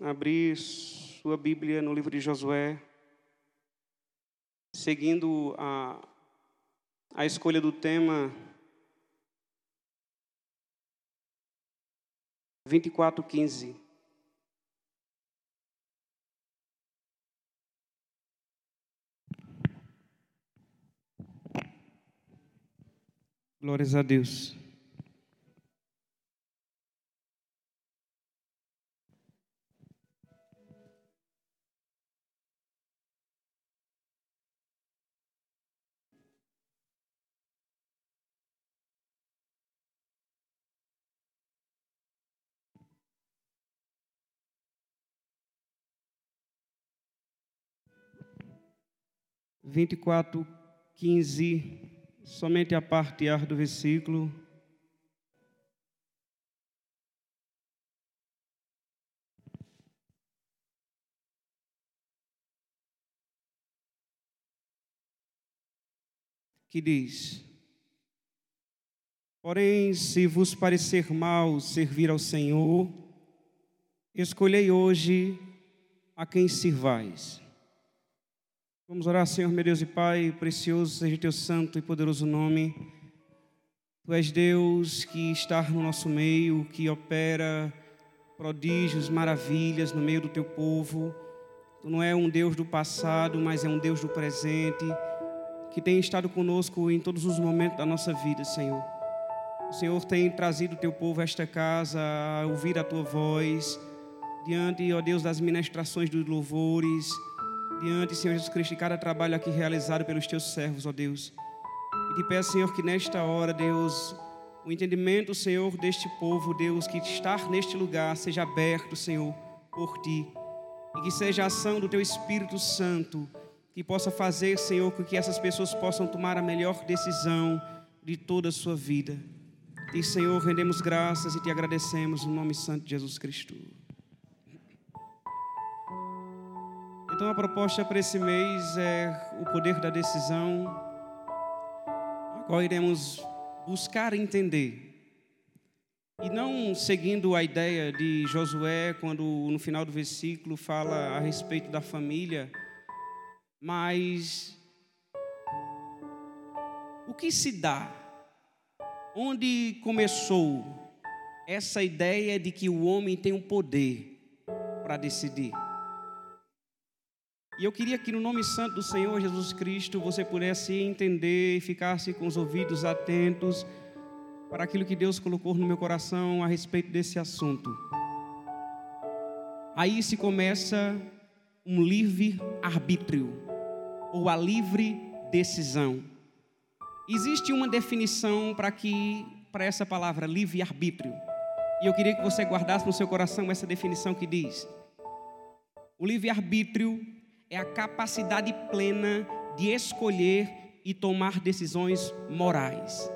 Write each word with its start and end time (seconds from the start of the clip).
abrir 0.00 0.56
sua 0.56 1.36
Bíblia 1.36 1.82
no 1.82 1.92
livro 1.92 2.10
de 2.10 2.20
Josué, 2.20 2.80
seguindo 4.72 5.54
a, 5.58 6.00
a 7.14 7.26
escolha 7.26 7.60
do 7.60 7.72
tema 7.72 8.32
24:15. 12.66 13.74
Glórias 23.60 23.94
a 23.94 24.02
Deus. 24.02 24.67
Vinte 49.70 49.92
e 49.92 49.96
quatro, 49.96 50.46
quinze 50.94 51.78
somente 52.24 52.74
a 52.74 52.80
parte 52.80 53.28
A 53.28 53.36
do 53.36 53.54
versículo. 53.54 54.32
Que 66.70 66.80
diz: 66.80 67.44
Porém, 69.42 69.92
se 69.92 70.26
vos 70.26 70.54
parecer 70.54 71.12
mal 71.12 71.60
servir 71.60 72.08
ao 72.08 72.18
Senhor, 72.18 72.90
escolhei 74.14 74.70
hoje 74.70 75.38
a 76.16 76.24
quem 76.24 76.48
sirvais 76.48 77.46
Vamos 78.90 79.06
orar, 79.06 79.26
Senhor, 79.26 79.50
meu 79.50 79.62
Deus 79.62 79.82
e 79.82 79.84
Pai, 79.84 80.34
precioso 80.40 80.96
seja 80.96 81.18
teu 81.18 81.30
santo 81.30 81.78
e 81.78 81.82
poderoso 81.82 82.24
nome. 82.24 82.74
Tu 84.02 84.14
és 84.14 84.32
Deus 84.32 85.04
que 85.04 85.30
está 85.30 85.60
no 85.64 85.82
nosso 85.82 86.08
meio, 86.08 86.64
que 86.72 86.88
opera 86.88 87.70
prodígios, 88.38 89.10
maravilhas 89.10 89.92
no 89.92 90.00
meio 90.00 90.22
do 90.22 90.30
teu 90.30 90.42
povo. 90.42 91.14
Tu 91.82 91.90
não 91.90 92.02
é 92.02 92.14
um 92.14 92.30
Deus 92.30 92.56
do 92.56 92.64
passado, 92.64 93.38
mas 93.38 93.62
é 93.62 93.68
um 93.68 93.78
Deus 93.78 94.00
do 94.00 94.08
presente, 94.08 94.86
que 95.70 95.82
tem 95.82 95.98
estado 95.98 96.26
conosco 96.26 96.90
em 96.90 96.98
todos 96.98 97.26
os 97.26 97.38
momentos 97.38 97.76
da 97.76 97.84
nossa 97.84 98.14
vida, 98.14 98.42
Senhor. 98.42 98.82
O 99.68 99.72
Senhor 99.74 100.02
tem 100.06 100.30
trazido 100.30 100.76
o 100.76 100.78
teu 100.78 100.94
povo 100.94 101.20
a 101.20 101.24
esta 101.24 101.46
casa 101.46 102.00
a 102.00 102.46
ouvir 102.46 102.78
a 102.78 102.84
tua 102.84 103.02
voz, 103.02 103.78
diante, 104.46 104.90
ó 104.94 105.02
Deus, 105.02 105.22
das 105.22 105.40
ministrações 105.40 106.08
dos 106.08 106.26
louvores 106.26 107.06
diante, 107.80 108.14
Senhor 108.14 108.34
Jesus 108.34 108.48
Cristo, 108.48 108.70
de 108.70 108.76
cada 108.76 108.96
trabalho 108.98 109.34
aqui 109.34 109.50
realizado 109.50 110.04
pelos 110.04 110.26
teus 110.26 110.52
servos, 110.52 110.86
ó 110.86 110.92
Deus. 110.92 111.32
E 112.12 112.14
te 112.16 112.28
peço, 112.28 112.52
Senhor, 112.52 112.72
que 112.74 112.82
nesta 112.82 113.22
hora, 113.22 113.52
Deus, 113.52 114.14
o 114.64 114.72
entendimento, 114.72 115.34
Senhor, 115.34 115.76
deste 115.76 116.08
povo, 116.18 116.54
Deus, 116.54 116.86
que 116.86 116.98
estar 116.98 117.48
neste 117.50 117.76
lugar 117.76 118.16
seja 118.16 118.42
aberto, 118.42 118.96
Senhor, 118.96 119.32
por 119.72 119.98
ti. 120.02 120.26
E 120.96 121.02
que 121.02 121.10
seja 121.10 121.44
a 121.44 121.46
ação 121.46 121.80
do 121.80 121.88
teu 121.88 122.00
Espírito 122.00 122.58
Santo 122.58 123.28
que 123.74 123.84
possa 123.84 124.10
fazer, 124.10 124.58
Senhor, 124.58 124.90
com 124.90 125.04
que 125.04 125.16
essas 125.16 125.38
pessoas 125.38 125.72
possam 125.72 126.06
tomar 126.06 126.36
a 126.36 126.42
melhor 126.42 126.84
decisão 126.84 127.62
de 128.02 128.16
toda 128.16 128.48
a 128.48 128.52
sua 128.52 128.74
vida. 128.74 129.16
E, 129.94 130.02
Senhor, 130.02 130.42
rendemos 130.42 130.80
graças 130.80 131.34
e 131.36 131.42
te 131.42 131.50
agradecemos 131.50 132.26
no 132.26 132.34
nome 132.34 132.54
santo 132.54 132.84
de 132.84 132.90
Jesus 132.90 133.18
Cristo. 133.18 133.54
Então 137.18 137.28
a 137.28 137.34
proposta 137.34 137.84
para 137.84 137.98
esse 137.98 138.16
mês 138.16 138.76
é 138.76 139.10
o 139.40 139.44
poder 139.50 139.80
da 139.80 139.90
decisão, 139.90 140.68
a 141.88 142.44
qual 142.46 142.62
iremos 142.62 143.20
buscar 143.66 144.14
entender. 144.14 144.94
E 146.22 146.30
não 146.30 146.76
seguindo 146.76 147.34
a 147.34 147.42
ideia 147.42 147.92
de 147.92 148.24
Josué, 148.28 148.94
quando 149.00 149.24
no 149.24 149.58
final 149.58 149.84
do 149.84 149.90
versículo 149.90 150.56
fala 150.56 151.16
a 151.16 151.18
respeito 151.18 151.68
da 151.68 151.80
família, 151.80 152.52
mas 153.60 154.56
o 157.08 157.14
que 157.14 157.32
se 157.32 157.50
dá? 157.50 157.90
Onde 159.12 159.80
começou 159.82 160.64
essa 161.48 161.82
ideia 161.82 162.38
de 162.38 162.52
que 162.52 162.68
o 162.68 162.84
homem 162.84 163.16
tem 163.16 163.32
um 163.32 163.42
poder 163.42 164.20
para 164.84 164.96
decidir? 164.96 165.50
E 167.58 167.64
eu 167.64 167.72
queria 167.72 167.98
que 167.98 168.12
no 168.12 168.20
nome 168.20 168.44
santo 168.44 168.76
do 168.76 168.82
Senhor 168.84 169.20
Jesus 169.20 169.52
Cristo 169.52 169.98
você 169.98 170.24
pudesse 170.24 170.74
entender 170.74 171.56
e 171.56 171.60
ficasse 171.60 172.12
com 172.12 172.24
os 172.24 172.36
ouvidos 172.36 172.84
atentos 172.84 173.66
para 174.48 174.62
aquilo 174.62 174.84
que 174.84 174.94
Deus 174.94 175.18
colocou 175.18 175.54
no 175.54 175.66
meu 175.66 175.76
coração 175.76 176.44
a 176.44 176.46
respeito 176.46 176.92
desse 176.92 177.18
assunto. 177.18 177.76
Aí 179.74 180.00
se 180.04 180.16
começa 180.16 180.96
um 181.66 181.82
livre 181.82 182.40
arbítrio 182.62 183.42
ou 184.12 184.28
a 184.28 184.36
livre 184.36 184.96
decisão. 185.32 186.00
Existe 187.08 187.52
uma 187.52 187.66
definição 187.66 188.54
para 188.54 188.70
que 188.70 189.26
para 189.50 189.64
essa 189.64 189.84
palavra 189.84 190.28
livre 190.28 190.62
arbítrio. 190.62 191.12
E 191.82 191.86
eu 191.86 191.92
queria 191.92 192.14
que 192.14 192.22
você 192.22 192.44
guardasse 192.44 192.86
no 192.86 192.92
seu 192.92 193.08
coração 193.08 193.50
essa 193.50 193.66
definição 193.66 194.14
que 194.14 194.28
diz: 194.28 194.68
o 195.98 196.06
livre 196.06 196.30
arbítrio 196.30 197.17
é 197.50 197.56
a 197.56 197.64
capacidade 197.64 198.52
plena 198.70 199.26
de 199.56 199.68
escolher 199.68 200.80
e 200.84 200.92
tomar 200.92 201.40
decisões 201.40 202.14
morais, 202.28 203.10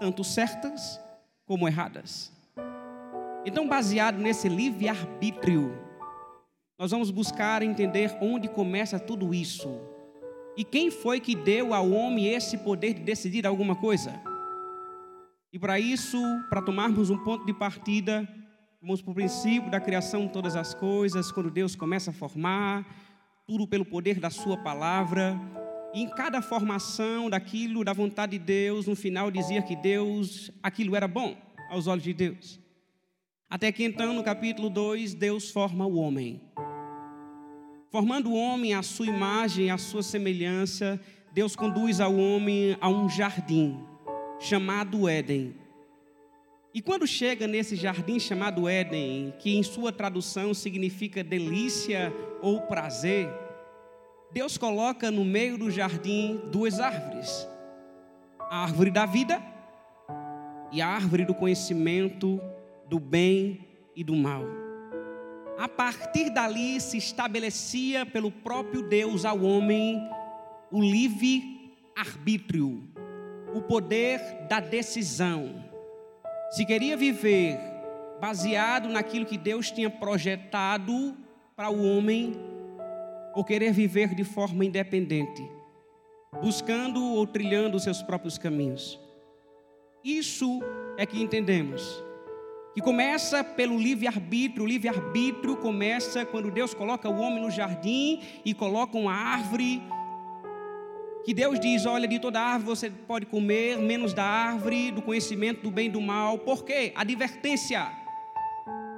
tanto 0.00 0.24
certas 0.24 1.00
como 1.44 1.68
erradas. 1.68 2.32
Então, 3.44 3.68
baseado 3.68 4.18
nesse 4.18 4.48
livre-arbítrio, 4.48 5.78
nós 6.78 6.90
vamos 6.90 7.10
buscar 7.10 7.62
entender 7.62 8.16
onde 8.20 8.48
começa 8.48 8.98
tudo 8.98 9.32
isso. 9.32 9.80
E 10.56 10.64
quem 10.64 10.90
foi 10.90 11.20
que 11.20 11.34
deu 11.34 11.72
ao 11.72 11.90
homem 11.90 12.28
esse 12.28 12.58
poder 12.58 12.94
de 12.94 13.02
decidir 13.02 13.46
alguma 13.46 13.76
coisa? 13.76 14.12
E 15.52 15.58
para 15.58 15.78
isso, 15.78 16.18
para 16.50 16.60
tomarmos 16.60 17.08
um 17.08 17.18
ponto 17.18 17.46
de 17.46 17.54
partida, 17.54 18.28
vamos 18.80 19.00
para 19.00 19.12
o 19.12 19.14
princípio 19.14 19.70
da 19.70 19.80
criação 19.80 20.26
de 20.26 20.32
todas 20.32 20.56
as 20.56 20.74
coisas, 20.74 21.30
quando 21.30 21.50
Deus 21.50 21.76
começa 21.76 22.10
a 22.10 22.14
formar, 22.14 22.84
tudo 23.46 23.66
pelo 23.66 23.84
poder 23.84 24.18
da 24.18 24.28
Sua 24.28 24.56
palavra. 24.56 25.38
E 25.94 26.02
em 26.02 26.08
cada 26.08 26.42
formação 26.42 27.30
daquilo, 27.30 27.84
da 27.84 27.92
vontade 27.92 28.38
de 28.38 28.44
Deus, 28.44 28.86
no 28.86 28.96
final 28.96 29.30
dizia 29.30 29.62
que 29.62 29.76
Deus, 29.76 30.50
aquilo 30.62 30.96
era 30.96 31.06
bom 31.06 31.36
aos 31.70 31.86
olhos 31.86 32.02
de 32.02 32.12
Deus. 32.12 32.60
Até 33.48 33.70
que 33.70 33.84
então, 33.84 34.12
no 34.12 34.24
capítulo 34.24 34.68
2, 34.68 35.14
Deus 35.14 35.50
forma 35.50 35.86
o 35.86 35.96
homem. 35.96 36.40
Formando 37.90 38.30
o 38.30 38.36
homem 38.36 38.74
à 38.74 38.82
sua 38.82 39.06
imagem, 39.06 39.70
à 39.70 39.78
sua 39.78 40.02
semelhança, 40.02 41.00
Deus 41.32 41.54
conduz 41.54 42.00
ao 42.00 42.16
homem 42.16 42.76
a 42.80 42.88
um 42.88 43.08
jardim 43.08 43.78
chamado 44.40 45.08
Éden. 45.08 45.54
E 46.76 46.82
quando 46.82 47.06
chega 47.06 47.46
nesse 47.46 47.74
jardim 47.74 48.20
chamado 48.20 48.68
Éden, 48.68 49.32
que 49.38 49.56
em 49.56 49.62
sua 49.62 49.90
tradução 49.90 50.52
significa 50.52 51.24
delícia 51.24 52.12
ou 52.42 52.60
prazer, 52.60 53.30
Deus 54.30 54.58
coloca 54.58 55.10
no 55.10 55.24
meio 55.24 55.56
do 55.56 55.70
jardim 55.70 56.38
duas 56.52 56.78
árvores: 56.78 57.48
a 58.38 58.58
árvore 58.58 58.90
da 58.90 59.06
vida 59.06 59.42
e 60.70 60.82
a 60.82 60.86
árvore 60.86 61.24
do 61.24 61.34
conhecimento 61.34 62.38
do 62.90 63.00
bem 63.00 63.66
e 63.96 64.04
do 64.04 64.14
mal. 64.14 64.44
A 65.56 65.66
partir 65.66 66.28
dali 66.28 66.78
se 66.78 66.98
estabelecia 66.98 68.04
pelo 68.04 68.30
próprio 68.30 68.82
Deus 68.82 69.24
ao 69.24 69.40
homem 69.40 69.98
o 70.70 70.82
livre 70.82 71.72
arbítrio, 71.96 72.86
o 73.54 73.62
poder 73.62 74.20
da 74.46 74.60
decisão 74.60 75.65
se 76.50 76.64
queria 76.64 76.96
viver 76.96 77.58
baseado 78.20 78.88
naquilo 78.88 79.26
que 79.26 79.36
Deus 79.36 79.70
tinha 79.70 79.90
projetado 79.90 81.16
para 81.54 81.70
o 81.70 81.86
homem, 81.86 82.34
ou 83.34 83.44
querer 83.44 83.72
viver 83.72 84.14
de 84.14 84.24
forma 84.24 84.64
independente, 84.64 85.42
buscando 86.40 87.02
ou 87.02 87.26
trilhando 87.26 87.76
os 87.76 87.82
seus 87.82 88.02
próprios 88.02 88.38
caminhos. 88.38 88.98
Isso 90.02 90.60
é 90.96 91.04
que 91.04 91.20
entendemos 91.20 92.02
que 92.76 92.82
começa 92.82 93.42
pelo 93.42 93.78
livre-arbítrio. 93.78 94.64
O 94.64 94.68
livre-arbítrio 94.68 95.56
começa 95.56 96.26
quando 96.26 96.50
Deus 96.50 96.74
coloca 96.74 97.08
o 97.08 97.18
homem 97.18 97.42
no 97.42 97.50
jardim 97.50 98.20
e 98.44 98.52
coloca 98.52 98.98
uma 98.98 99.14
árvore. 99.14 99.82
Que 101.26 101.34
Deus 101.34 101.58
diz: 101.58 101.84
Olha, 101.84 102.06
de 102.06 102.20
toda 102.20 102.40
árvore 102.40 102.76
você 102.76 102.88
pode 102.88 103.26
comer, 103.26 103.78
menos 103.78 104.14
da 104.14 104.22
árvore 104.22 104.92
do 104.92 105.02
conhecimento 105.02 105.60
do 105.60 105.72
bem 105.72 105.88
e 105.88 105.90
do 105.90 106.00
mal. 106.00 106.38
Por 106.38 106.64
quê? 106.64 106.92
Advertência. 106.94 107.84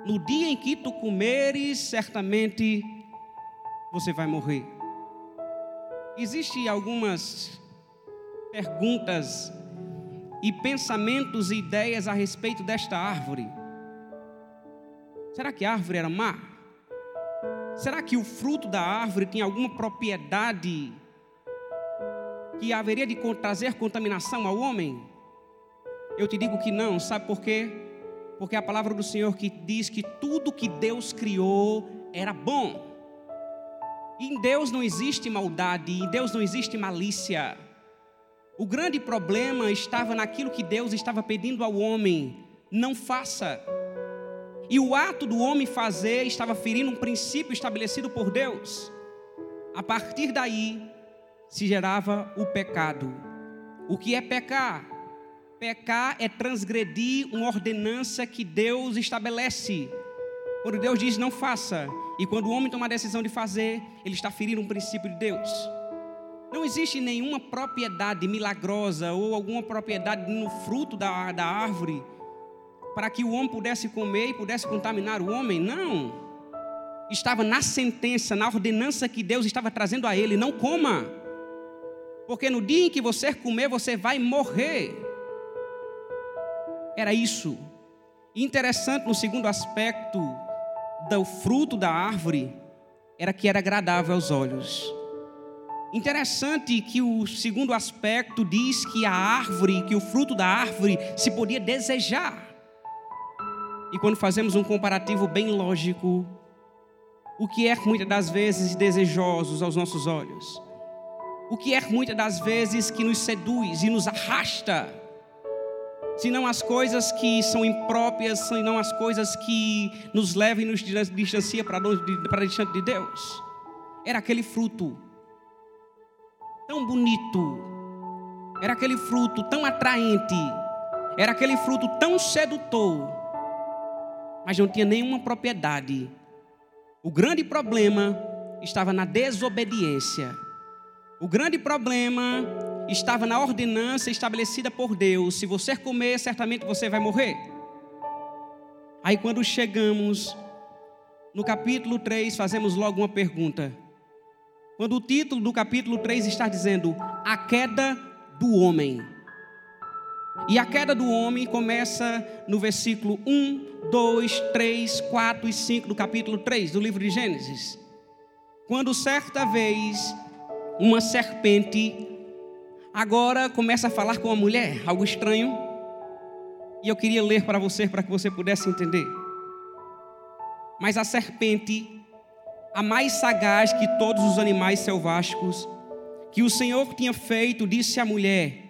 No 0.05 0.19
dia 0.27 0.47
em 0.47 0.57
que 0.57 0.77
tu 0.77 0.93
comeres, 0.93 1.79
certamente 1.79 2.83
você 3.91 4.13
vai 4.13 4.27
morrer. 4.27 4.63
Existem 6.19 6.69
algumas 6.69 7.59
perguntas 8.53 9.51
e 10.43 10.53
pensamentos 10.53 11.51
e 11.51 11.57
ideias 11.57 12.07
a 12.07 12.13
respeito 12.13 12.63
desta 12.63 12.99
árvore. 12.99 13.49
Será 15.33 15.51
que 15.51 15.65
a 15.65 15.73
árvore 15.73 15.97
era 15.97 16.11
má? 16.11 16.39
Será 17.75 18.03
que 18.03 18.19
o 18.19 18.25
fruto 18.25 18.69
da 18.69 18.83
árvore 18.83 19.25
tinha 19.25 19.45
alguma 19.45 19.75
propriedade 19.77 20.93
que 22.59 22.73
haveria 22.73 23.07
de 23.07 23.17
trazer 23.35 23.75
contaminação 23.75 24.47
ao 24.47 24.59
homem? 24.59 25.01
Eu 26.17 26.27
te 26.27 26.37
digo 26.37 26.59
que 26.59 26.71
não, 26.71 26.99
sabe 26.99 27.27
por 27.27 27.41
quê? 27.41 27.71
Porque 28.39 28.57
a 28.57 28.63
palavra 28.63 28.93
do 28.93 29.03
Senhor 29.03 29.37
que 29.37 29.49
diz 29.49 29.89
que 29.89 30.03
tudo 30.03 30.53
que 30.53 30.69
Deus 30.69 31.13
criou 31.13 31.89
era 32.13 32.33
bom. 32.33 32.87
Em 34.21 34.41
Deus 34.41 34.73
não 34.73 34.83
existe 34.83 35.31
maldade, 35.31 35.93
em 35.93 36.11
Deus 36.11 36.33
não 36.33 36.43
existe 36.43 36.77
malícia. 36.77 37.57
O 38.59 38.67
grande 38.67 38.99
problema 38.99 39.71
estava 39.71 40.15
naquilo 40.15 40.51
que 40.51 40.65
Deus 40.65 40.93
estava 40.93 41.23
pedindo 41.23 41.63
ao 41.63 41.77
homem: 41.77 42.45
não 42.71 42.95
faça. 42.95 43.61
E 44.69 44.81
o 44.81 44.95
ato 44.95 45.25
do 45.25 45.39
homem 45.39 45.67
fazer 45.67 46.25
estava 46.25 46.55
ferindo 46.55 46.91
um 46.91 46.97
princípio 46.97 47.53
estabelecido 47.53 48.11
por 48.11 48.31
Deus. 48.31 48.93
A 49.75 49.83
partir 49.83 50.33
daí 50.33 50.83
se 51.49 51.67
gerava 51.67 52.33
o 52.37 52.47
pecado. 52.47 53.13
O 53.89 53.97
que 53.97 54.15
é 54.15 54.21
pecar? 54.21 54.87
Pecar 55.59 56.17
é 56.19 56.29
transgredir 56.29 57.27
uma 57.35 57.49
ordenança 57.49 58.27
que 58.27 58.45
Deus 58.45 58.97
estabelece. 58.97 59.89
Quando 60.63 60.79
Deus 60.79 60.99
diz 60.99 61.17
não 61.17 61.31
faça, 61.31 61.89
e 62.19 62.27
quando 62.27 62.47
o 62.47 62.51
homem 62.51 62.71
toma 62.71 62.87
a 62.87 62.89
decisão 62.89 63.23
de 63.23 63.29
fazer, 63.29 63.83
ele 64.05 64.15
está 64.15 64.31
ferindo 64.31 64.61
um 64.61 64.69
princípio 64.69 65.11
de 65.11 65.17
Deus. 65.19 65.49
Não 66.53 66.65
existe 66.65 67.01
nenhuma 67.01 67.39
propriedade 67.39 68.27
milagrosa 68.27 69.13
ou 69.13 69.35
alguma 69.35 69.63
propriedade 69.63 70.31
no 70.31 70.49
fruto 70.65 70.97
da, 70.97 71.33
da 71.33 71.45
árvore 71.45 72.03
para 72.99 73.11
que 73.11 73.23
o 73.23 73.31
homem 73.31 73.49
pudesse 73.49 73.89
comer 73.89 74.31
e 74.31 74.35
pudesse 74.35 74.67
contaminar 74.67 75.23
o 75.23 75.31
homem. 75.31 75.61
Não. 75.61 76.13
Estava 77.09 77.45
na 77.45 77.63
sentença, 77.63 78.35
na 78.35 78.49
ordenança 78.49 79.09
que 79.09 79.23
Deus 79.23 79.47
estava 79.47 79.71
trazendo 79.71 80.05
a 80.05 80.17
ele: 80.17 80.37
não 80.37 80.51
coma. 80.51 81.18
Porque 82.29 82.51
no 82.51 82.61
dia 82.61 82.87
em 82.87 82.91
que 82.91 83.01
você 83.01 83.33
comer, 83.33 83.71
você 83.71 83.97
vai 83.97 84.19
morrer. 84.19 84.95
Era 86.95 87.15
isso. 87.15 87.57
Interessante 88.37 89.07
no 89.07 89.15
segundo 89.15 89.49
aspecto 89.49 90.21
do 91.09 91.25
fruto 91.25 91.75
da 91.75 91.91
árvore, 91.91 92.55
era 93.19 93.33
que 93.33 93.49
era 93.49 93.61
agradável 93.61 94.15
aos 94.15 94.31
olhos. 94.31 94.85
Interessante 95.95 96.83
que 96.83 97.01
o 97.01 97.27
segundo 97.27 97.73
aspecto 97.73 98.45
diz 98.45 98.85
que 98.93 99.07
a 99.07 99.11
árvore, 99.11 99.83
que 99.85 99.97
o 99.97 100.01
fruto 100.01 100.35
da 100.35 100.47
árvore 100.47 100.99
se 101.17 101.31
podia 101.31 101.59
desejar. 101.59 102.47
E 103.91 103.99
quando 103.99 104.17
fazemos 104.17 104.55
um 104.55 104.63
comparativo 104.63 105.27
bem 105.27 105.49
lógico, 105.49 106.27
o 107.41 107.49
que 107.49 107.67
é 107.67 107.75
muitas 107.75 108.07
das 108.07 108.29
vezes 108.29 108.77
desejosos 108.77 109.63
aos 109.63 109.75
nossos 109.75 110.07
olhos? 110.07 110.68
O 111.51 111.57
que 111.57 111.75
é 111.75 111.81
muitas 111.81 112.15
das 112.15 112.41
vezes 112.41 112.91
que 112.91 113.03
nos 113.03 113.19
seduz 113.19 113.83
e 113.83 113.89
nos 113.89 114.07
arrasta? 114.07 114.87
Senão 116.19 116.47
as 116.47 116.61
coisas 116.61 117.11
que 117.13 117.43
são 117.43 117.65
impróprias, 117.65 118.41
senão 118.41 118.77
as 118.77 118.93
coisas 118.99 119.35
que 119.37 119.91
nos 120.13 120.35
levam 120.35 120.65
e 120.65 120.67
nos 120.67 120.83
distanciam 120.83 121.65
para, 121.65 121.81
para 122.29 122.45
distante 122.45 122.73
de 122.73 122.83
Deus. 122.83 123.43
Era 124.05 124.19
aquele 124.19 124.43
fruto 124.43 124.99
tão 126.67 126.85
bonito, 126.87 127.59
era 128.61 128.75
aquele 128.75 128.97
fruto 128.97 129.43
tão 129.45 129.65
atraente, 129.65 130.35
era 131.17 131.33
aquele 131.33 131.57
fruto 131.59 131.89
tão 131.99 132.19
sedutor, 132.19 133.09
mas 134.45 134.59
não 134.59 134.69
tinha 134.69 134.85
nenhuma 134.85 135.21
propriedade. 135.21 136.11
O 137.03 137.11
grande 137.11 137.45
problema 137.45 138.19
estava 138.61 138.93
na 138.93 139.05
desobediência. 139.05 140.48
O 141.21 141.27
grande 141.27 141.59
problema 141.59 142.47
estava 142.89 143.27
na 143.27 143.41
ordenança 143.41 144.09
estabelecida 144.11 144.71
por 144.71 144.95
Deus: 144.95 145.35
se 145.35 145.47
você 145.47 145.77
comer, 145.77 146.19
certamente 146.19 146.65
você 146.65 146.89
vai 146.89 147.01
morrer. 147.01 147.37
Aí, 149.03 149.17
quando 149.17 149.43
chegamos 149.43 150.37
no 151.35 151.43
capítulo 151.43 151.99
3, 151.99 152.37
fazemos 152.37 152.77
logo 152.77 153.01
uma 153.01 153.09
pergunta. 153.09 153.77
Quando 154.77 154.95
o 154.95 155.01
título 155.01 155.41
do 155.41 155.53
capítulo 155.53 155.99
3 155.99 156.27
está 156.27 156.47
dizendo 156.47 156.95
a 157.25 157.37
queda 157.37 157.97
do 158.39 158.55
homem. 158.55 159.03
E 160.49 160.57
a 160.57 160.65
queda 160.65 160.95
do 160.95 161.11
homem 161.11 161.47
começa 161.47 162.25
no 162.47 162.61
versículo 162.61 163.19
1, 163.27 163.91
2, 163.91 164.41
3, 164.53 165.01
4 165.01 165.49
e 165.49 165.53
5 165.53 165.89
do 165.89 165.97
capítulo 165.97 166.39
3 166.39 166.71
do 166.71 166.81
livro 166.81 167.01
de 167.01 167.11
Gênesis. 167.11 167.77
Quando 168.69 168.95
certa 168.95 169.45
vez 169.47 170.15
uma 170.79 171.01
serpente 171.01 172.07
agora 172.93 173.49
começa 173.49 173.89
a 173.89 173.91
falar 173.91 174.19
com 174.19 174.31
a 174.31 174.37
mulher, 174.37 174.83
algo 174.87 175.05
estranho. 175.05 175.57
E 176.83 176.89
eu 176.89 176.97
queria 176.97 177.23
ler 177.23 177.45
para 177.45 177.59
você 177.59 177.89
para 177.89 178.03
que 178.03 178.11
você 178.11 178.31
pudesse 178.31 178.69
entender. 178.69 179.05
Mas 180.81 180.97
a 180.97 181.05
serpente, 181.05 181.89
a 182.75 182.83
mais 182.83 183.13
sagaz 183.15 183.73
que 183.73 183.87
todos 183.99 184.23
os 184.25 184.39
animais 184.39 184.81
selváticos, 184.81 185.69
que 186.31 186.43
o 186.43 186.51
Senhor 186.51 186.95
tinha 186.95 187.13
feito, 187.13 187.67
disse 187.67 187.99
à 187.99 188.05
mulher: 188.05 188.69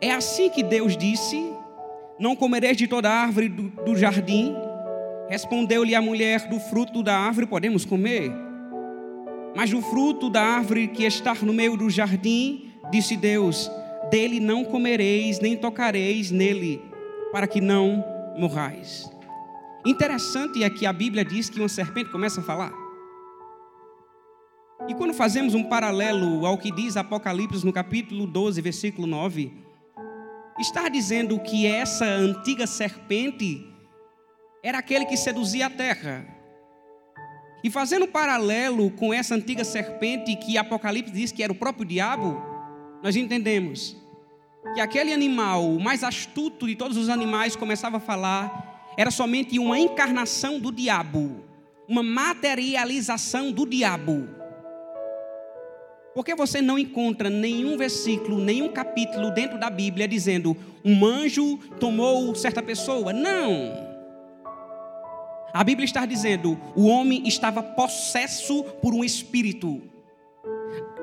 é 0.00 0.12
assim 0.12 0.48
que 0.48 0.62
Deus 0.62 0.96
disse: 0.96 1.52
Não 2.18 2.36
comereis 2.36 2.76
de 2.76 2.86
toda 2.86 3.10
árvore 3.10 3.48
do, 3.48 3.64
do 3.84 3.96
jardim. 3.96 4.54
Respondeu-lhe 5.28 5.94
a 5.94 6.00
mulher: 6.00 6.48
Do 6.48 6.60
fruto 6.60 7.02
da 7.02 7.16
árvore 7.16 7.46
podemos 7.46 7.84
comer. 7.84 8.30
Mas 9.58 9.70
do 9.70 9.82
fruto 9.82 10.30
da 10.30 10.40
árvore 10.40 10.86
que 10.86 11.02
está 11.02 11.34
no 11.34 11.52
meio 11.52 11.76
do 11.76 11.90
jardim, 11.90 12.72
disse 12.92 13.16
Deus: 13.16 13.68
Dele 14.08 14.38
não 14.38 14.64
comereis, 14.64 15.40
nem 15.40 15.56
tocareis 15.56 16.30
nele, 16.30 16.80
para 17.32 17.48
que 17.48 17.60
não 17.60 18.04
morrais. 18.38 19.10
Interessante 19.84 20.62
é 20.62 20.70
que 20.70 20.86
a 20.86 20.92
Bíblia 20.92 21.24
diz 21.24 21.50
que 21.50 21.58
uma 21.58 21.68
serpente 21.68 22.08
começa 22.08 22.40
a 22.40 22.44
falar. 22.44 22.72
E 24.86 24.94
quando 24.94 25.12
fazemos 25.12 25.54
um 25.54 25.64
paralelo 25.64 26.46
ao 26.46 26.56
que 26.56 26.70
diz 26.70 26.96
Apocalipse 26.96 27.66
no 27.66 27.72
capítulo 27.72 28.28
12, 28.28 28.60
versículo 28.60 29.08
9, 29.08 29.52
está 30.60 30.88
dizendo 30.88 31.36
que 31.40 31.66
essa 31.66 32.04
antiga 32.04 32.64
serpente 32.64 33.66
era 34.62 34.78
aquele 34.78 35.04
que 35.04 35.16
seduzia 35.16 35.66
a 35.66 35.70
terra. 35.70 36.37
E 37.62 37.70
fazendo 37.70 38.04
um 38.04 38.08
paralelo 38.08 38.90
com 38.90 39.12
essa 39.12 39.34
antiga 39.34 39.64
serpente 39.64 40.36
que 40.36 40.56
Apocalipse 40.56 41.12
diz 41.12 41.32
que 41.32 41.42
era 41.42 41.52
o 41.52 41.56
próprio 41.56 41.84
diabo, 41.84 42.40
nós 43.02 43.16
entendemos 43.16 43.96
que 44.74 44.80
aquele 44.80 45.12
animal, 45.12 45.68
o 45.68 45.80
mais 45.80 46.04
astuto 46.04 46.66
de 46.66 46.76
todos 46.76 46.96
os 46.96 47.08
animais, 47.08 47.56
começava 47.56 47.96
a 47.96 48.00
falar, 48.00 48.92
era 48.96 49.10
somente 49.10 49.58
uma 49.58 49.78
encarnação 49.78 50.58
do 50.60 50.70
diabo, 50.70 51.42
uma 51.88 52.02
materialização 52.02 53.50
do 53.50 53.66
diabo. 53.66 54.28
Porque 56.14 56.34
você 56.34 56.60
não 56.60 56.78
encontra 56.78 57.30
nenhum 57.30 57.76
versículo, 57.76 58.38
nenhum 58.38 58.68
capítulo 58.68 59.30
dentro 59.30 59.58
da 59.58 59.70
Bíblia 59.70 60.08
dizendo 60.08 60.56
um 60.84 61.04
anjo 61.04 61.58
tomou 61.78 62.34
certa 62.34 62.62
pessoa. 62.62 63.12
Não. 63.12 63.87
A 65.52 65.64
Bíblia 65.64 65.84
está 65.84 66.04
dizendo 66.04 66.58
o 66.76 66.86
homem 66.86 67.26
estava 67.26 67.62
possesso 67.62 68.62
por 68.82 68.94
um 68.94 69.02
espírito. 69.02 69.82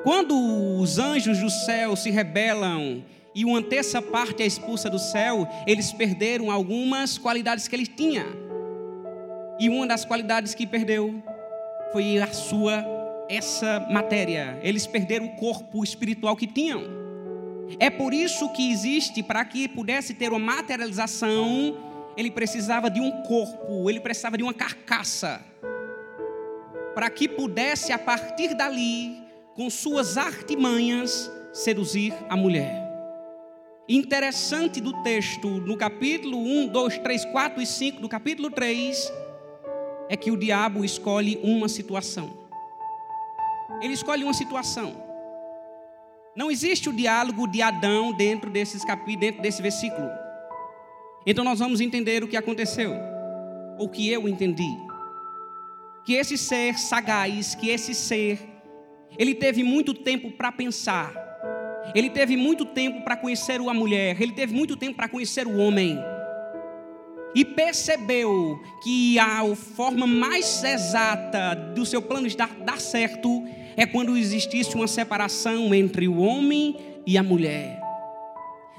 Quando 0.04 0.36
os 0.80 1.00
anjos 1.00 1.40
do 1.40 1.50
céu 1.50 1.96
se 1.96 2.12
rebelam 2.12 3.04
e 3.34 3.44
uma 3.44 3.62
terça 3.62 4.02
parte 4.02 4.44
é 4.44 4.46
expulsa 4.46 4.90
do 4.90 5.00
céu, 5.00 5.48
eles 5.66 5.92
perderam 5.92 6.52
algumas 6.52 7.18
qualidades 7.18 7.68
que 7.68 7.76
eles 7.76 7.88
tinham. 7.90 8.28
E 9.60 9.68
uma 9.68 9.88
das 9.88 10.06
qualidades 10.06 10.54
que 10.54 10.68
perdeu 10.68 11.24
foi 11.92 12.20
a 12.20 12.28
sua 12.28 12.86
essa 13.28 13.80
matéria, 13.90 14.60
eles 14.62 14.86
perderam 14.86 15.26
o 15.26 15.36
corpo 15.36 15.84
espiritual 15.84 16.36
que 16.36 16.46
tinham. 16.46 16.84
É 17.80 17.90
por 17.90 18.14
isso 18.14 18.50
que 18.50 18.72
existe, 18.72 19.24
para 19.24 19.44
que 19.44 19.68
pudesse 19.68 20.14
ter 20.14 20.32
uma 20.32 20.40
materialização, 20.40 21.76
ele 22.18 22.32
precisava 22.32 22.90
de 22.90 23.00
um 23.00 23.12
corpo, 23.24 23.90
ele 23.90 24.00
precisava 24.00 24.38
de 24.38 24.44
uma 24.44 24.54
carcaça, 24.54 25.42
para 26.94 27.10
que 27.10 27.28
pudesse, 27.28 27.92
a 27.92 28.00
partir 28.00 28.56
dali, 28.56 29.22
com 29.54 29.70
suas 29.70 30.18
artimanhas, 30.18 31.30
seduzir 31.52 32.14
a 32.30 32.38
mulher. 32.38 32.84
Interessante 33.88 34.82
do 34.82 35.04
texto, 35.04 35.48
no 35.48 35.78
capítulo 35.78 36.38
1, 36.38 36.68
2, 36.68 36.98
3, 37.00 37.26
4 37.26 37.62
e 37.62 37.66
5 37.66 38.02
do 38.02 38.10
capítulo 38.10 38.50
3, 38.50 39.14
é 40.10 40.16
que 40.16 40.32
o 40.32 40.38
diabo 40.38 40.84
escolhe 40.84 41.40
uma 41.44 41.68
situação. 41.68 42.46
Ele 43.82 43.94
escolhe 43.94 44.24
uma 44.24 44.34
situação. 44.34 45.04
Não 46.36 46.50
existe 46.50 46.90
o 46.90 46.94
diálogo 46.94 47.48
de 47.48 47.62
Adão 47.62 48.12
dentro, 48.14 48.50
desses 48.50 48.84
capi, 48.84 49.16
dentro 49.16 49.42
desse 49.42 49.62
versículo. 49.62 50.25
Então 51.26 51.44
nós 51.44 51.60
vamos 51.60 51.82
entender 51.82 52.24
o 52.24 52.28
que 52.28 52.38
aconteceu, 52.38 52.94
ou 53.78 53.90
que 53.90 54.10
eu 54.10 54.30
entendi. 54.30 54.70
Que 56.06 56.14
esse 56.14 56.38
ser 56.38 56.78
sagaz, 56.78 57.56
que 57.56 57.70
esse 57.70 57.96
ser, 57.96 58.40
ele 59.18 59.34
teve 59.34 59.64
muito 59.64 59.94
tempo 59.94 60.30
para 60.32 60.52
pensar, 60.52 61.14
ele 61.96 62.10
teve 62.10 62.38
muito 62.38 62.64
tempo 62.64 63.02
para 63.02 63.18
conhecer 63.18 63.60
a 63.60 63.74
mulher, 63.74 64.22
ele 64.22 64.34
teve 64.34 64.54
muito 64.54 64.76
tempo 64.76 64.96
para 64.96 65.10
conhecer 65.10 65.48
o 65.48 65.58
homem. 65.58 65.98
E 67.34 67.44
percebeu 67.44 68.62
que 68.84 69.20
a 69.20 69.44
forma 69.56 70.08
mais 70.08 70.64
exata 70.64 71.56
do 71.76 71.86
seu 71.86 72.02
plano 72.02 72.30
dar, 72.36 72.54
dar 72.64 72.80
certo 72.80 73.44
é 73.76 73.86
quando 73.86 74.16
existisse 74.16 74.74
uma 74.76 74.88
separação 74.88 75.74
entre 75.74 76.08
o 76.08 76.18
homem 76.20 76.78
e 77.06 77.18
a 77.18 77.24
mulher. 77.24 77.85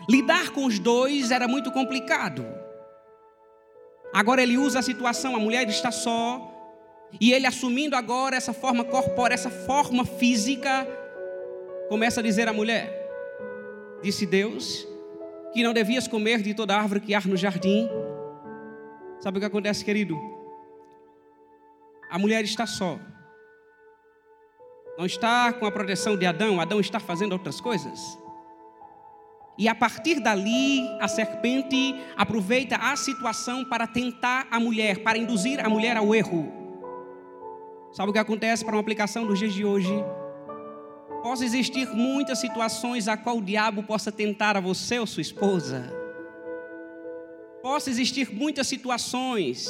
Lidar 0.09 0.51
com 0.51 0.65
os 0.65 0.79
dois 0.79 1.31
era 1.31 1.49
muito 1.49 1.73
complicado. 1.73 2.47
Agora 4.13 4.43
ele 4.43 4.57
usa 4.57 4.79
a 4.79 4.83
situação, 4.83 5.35
a 5.35 5.39
mulher 5.39 5.69
está 5.69 5.91
só, 5.91 6.53
e 7.21 7.33
ele 7.33 7.47
assumindo 7.47 7.97
agora 7.97 8.37
essa 8.37 8.53
forma 8.53 8.85
corpórea, 8.85 9.35
essa 9.35 9.51
forma 9.51 10.05
física, 10.05 10.87
começa 11.89 12.21
a 12.21 12.23
dizer 12.23 12.49
à 12.49 12.53
mulher: 12.53 12.91
Disse 14.03 14.27
Deus 14.27 14.87
que 15.53 15.63
não 15.63 15.73
devias 15.73 16.07
comer 16.07 16.43
de 16.43 16.55
toda 16.55 16.77
árvore 16.77 17.01
que 17.01 17.15
há 17.15 17.21
no 17.21 17.37
jardim. 17.37 17.89
Sabe 19.21 19.39
o 19.39 19.41
que 19.41 19.47
acontece, 19.47 19.85
querido? 19.85 20.19
A 22.11 22.19
mulher 22.19 22.45
está 22.45 22.67
só. 22.67 22.99
Não 24.99 25.05
está 25.05 25.53
com 25.53 25.67
a 25.67 25.73
proteção 25.73 26.17
de 26.17 26.27
Adão, 26.27 26.61
Adão 26.61 26.81
está 26.81 27.01
fazendo 27.01 27.33
outras 27.33 27.61
coisas. 27.61 28.01
E 29.59 29.69
a 29.69 29.75
partir 29.75 30.21
dali, 30.21 30.87
a 31.01 31.09
serpente 31.09 31.95
aproveita 32.15 32.77
a 32.77 32.95
situação 32.95 33.65
para 33.65 33.87
tentar 33.87 34.47
a 34.51 34.61
mulher, 34.61 35.03
para 35.03 35.17
induzir 35.17 35.65
a 35.65 35.69
mulher 35.69 35.97
ao 35.97 36.15
erro. 36.15 36.53
Sabe 37.91 38.11
o 38.11 38.13
que 38.13 38.19
acontece 38.19 38.63
para 38.63 38.75
uma 38.75 38.81
aplicação 38.81 39.27
dos 39.27 39.39
dias 39.39 39.55
de 39.55 39.65
hoje? 39.65 39.95
Possa 41.23 41.43
existir 41.45 41.89
muitas 41.89 42.39
situações 42.39 43.09
a 43.09 43.17
qual 43.17 43.39
o 43.39 43.43
diabo 43.43 43.83
possa 43.83 44.13
tentar 44.13 44.59
a 44.59 44.61
você 44.61 44.99
ou 44.99 45.07
sua 45.07 45.23
esposa. 45.23 45.91
Possa 47.63 47.89
existir 47.89 48.31
muitas 48.31 48.67
situações, 48.67 49.69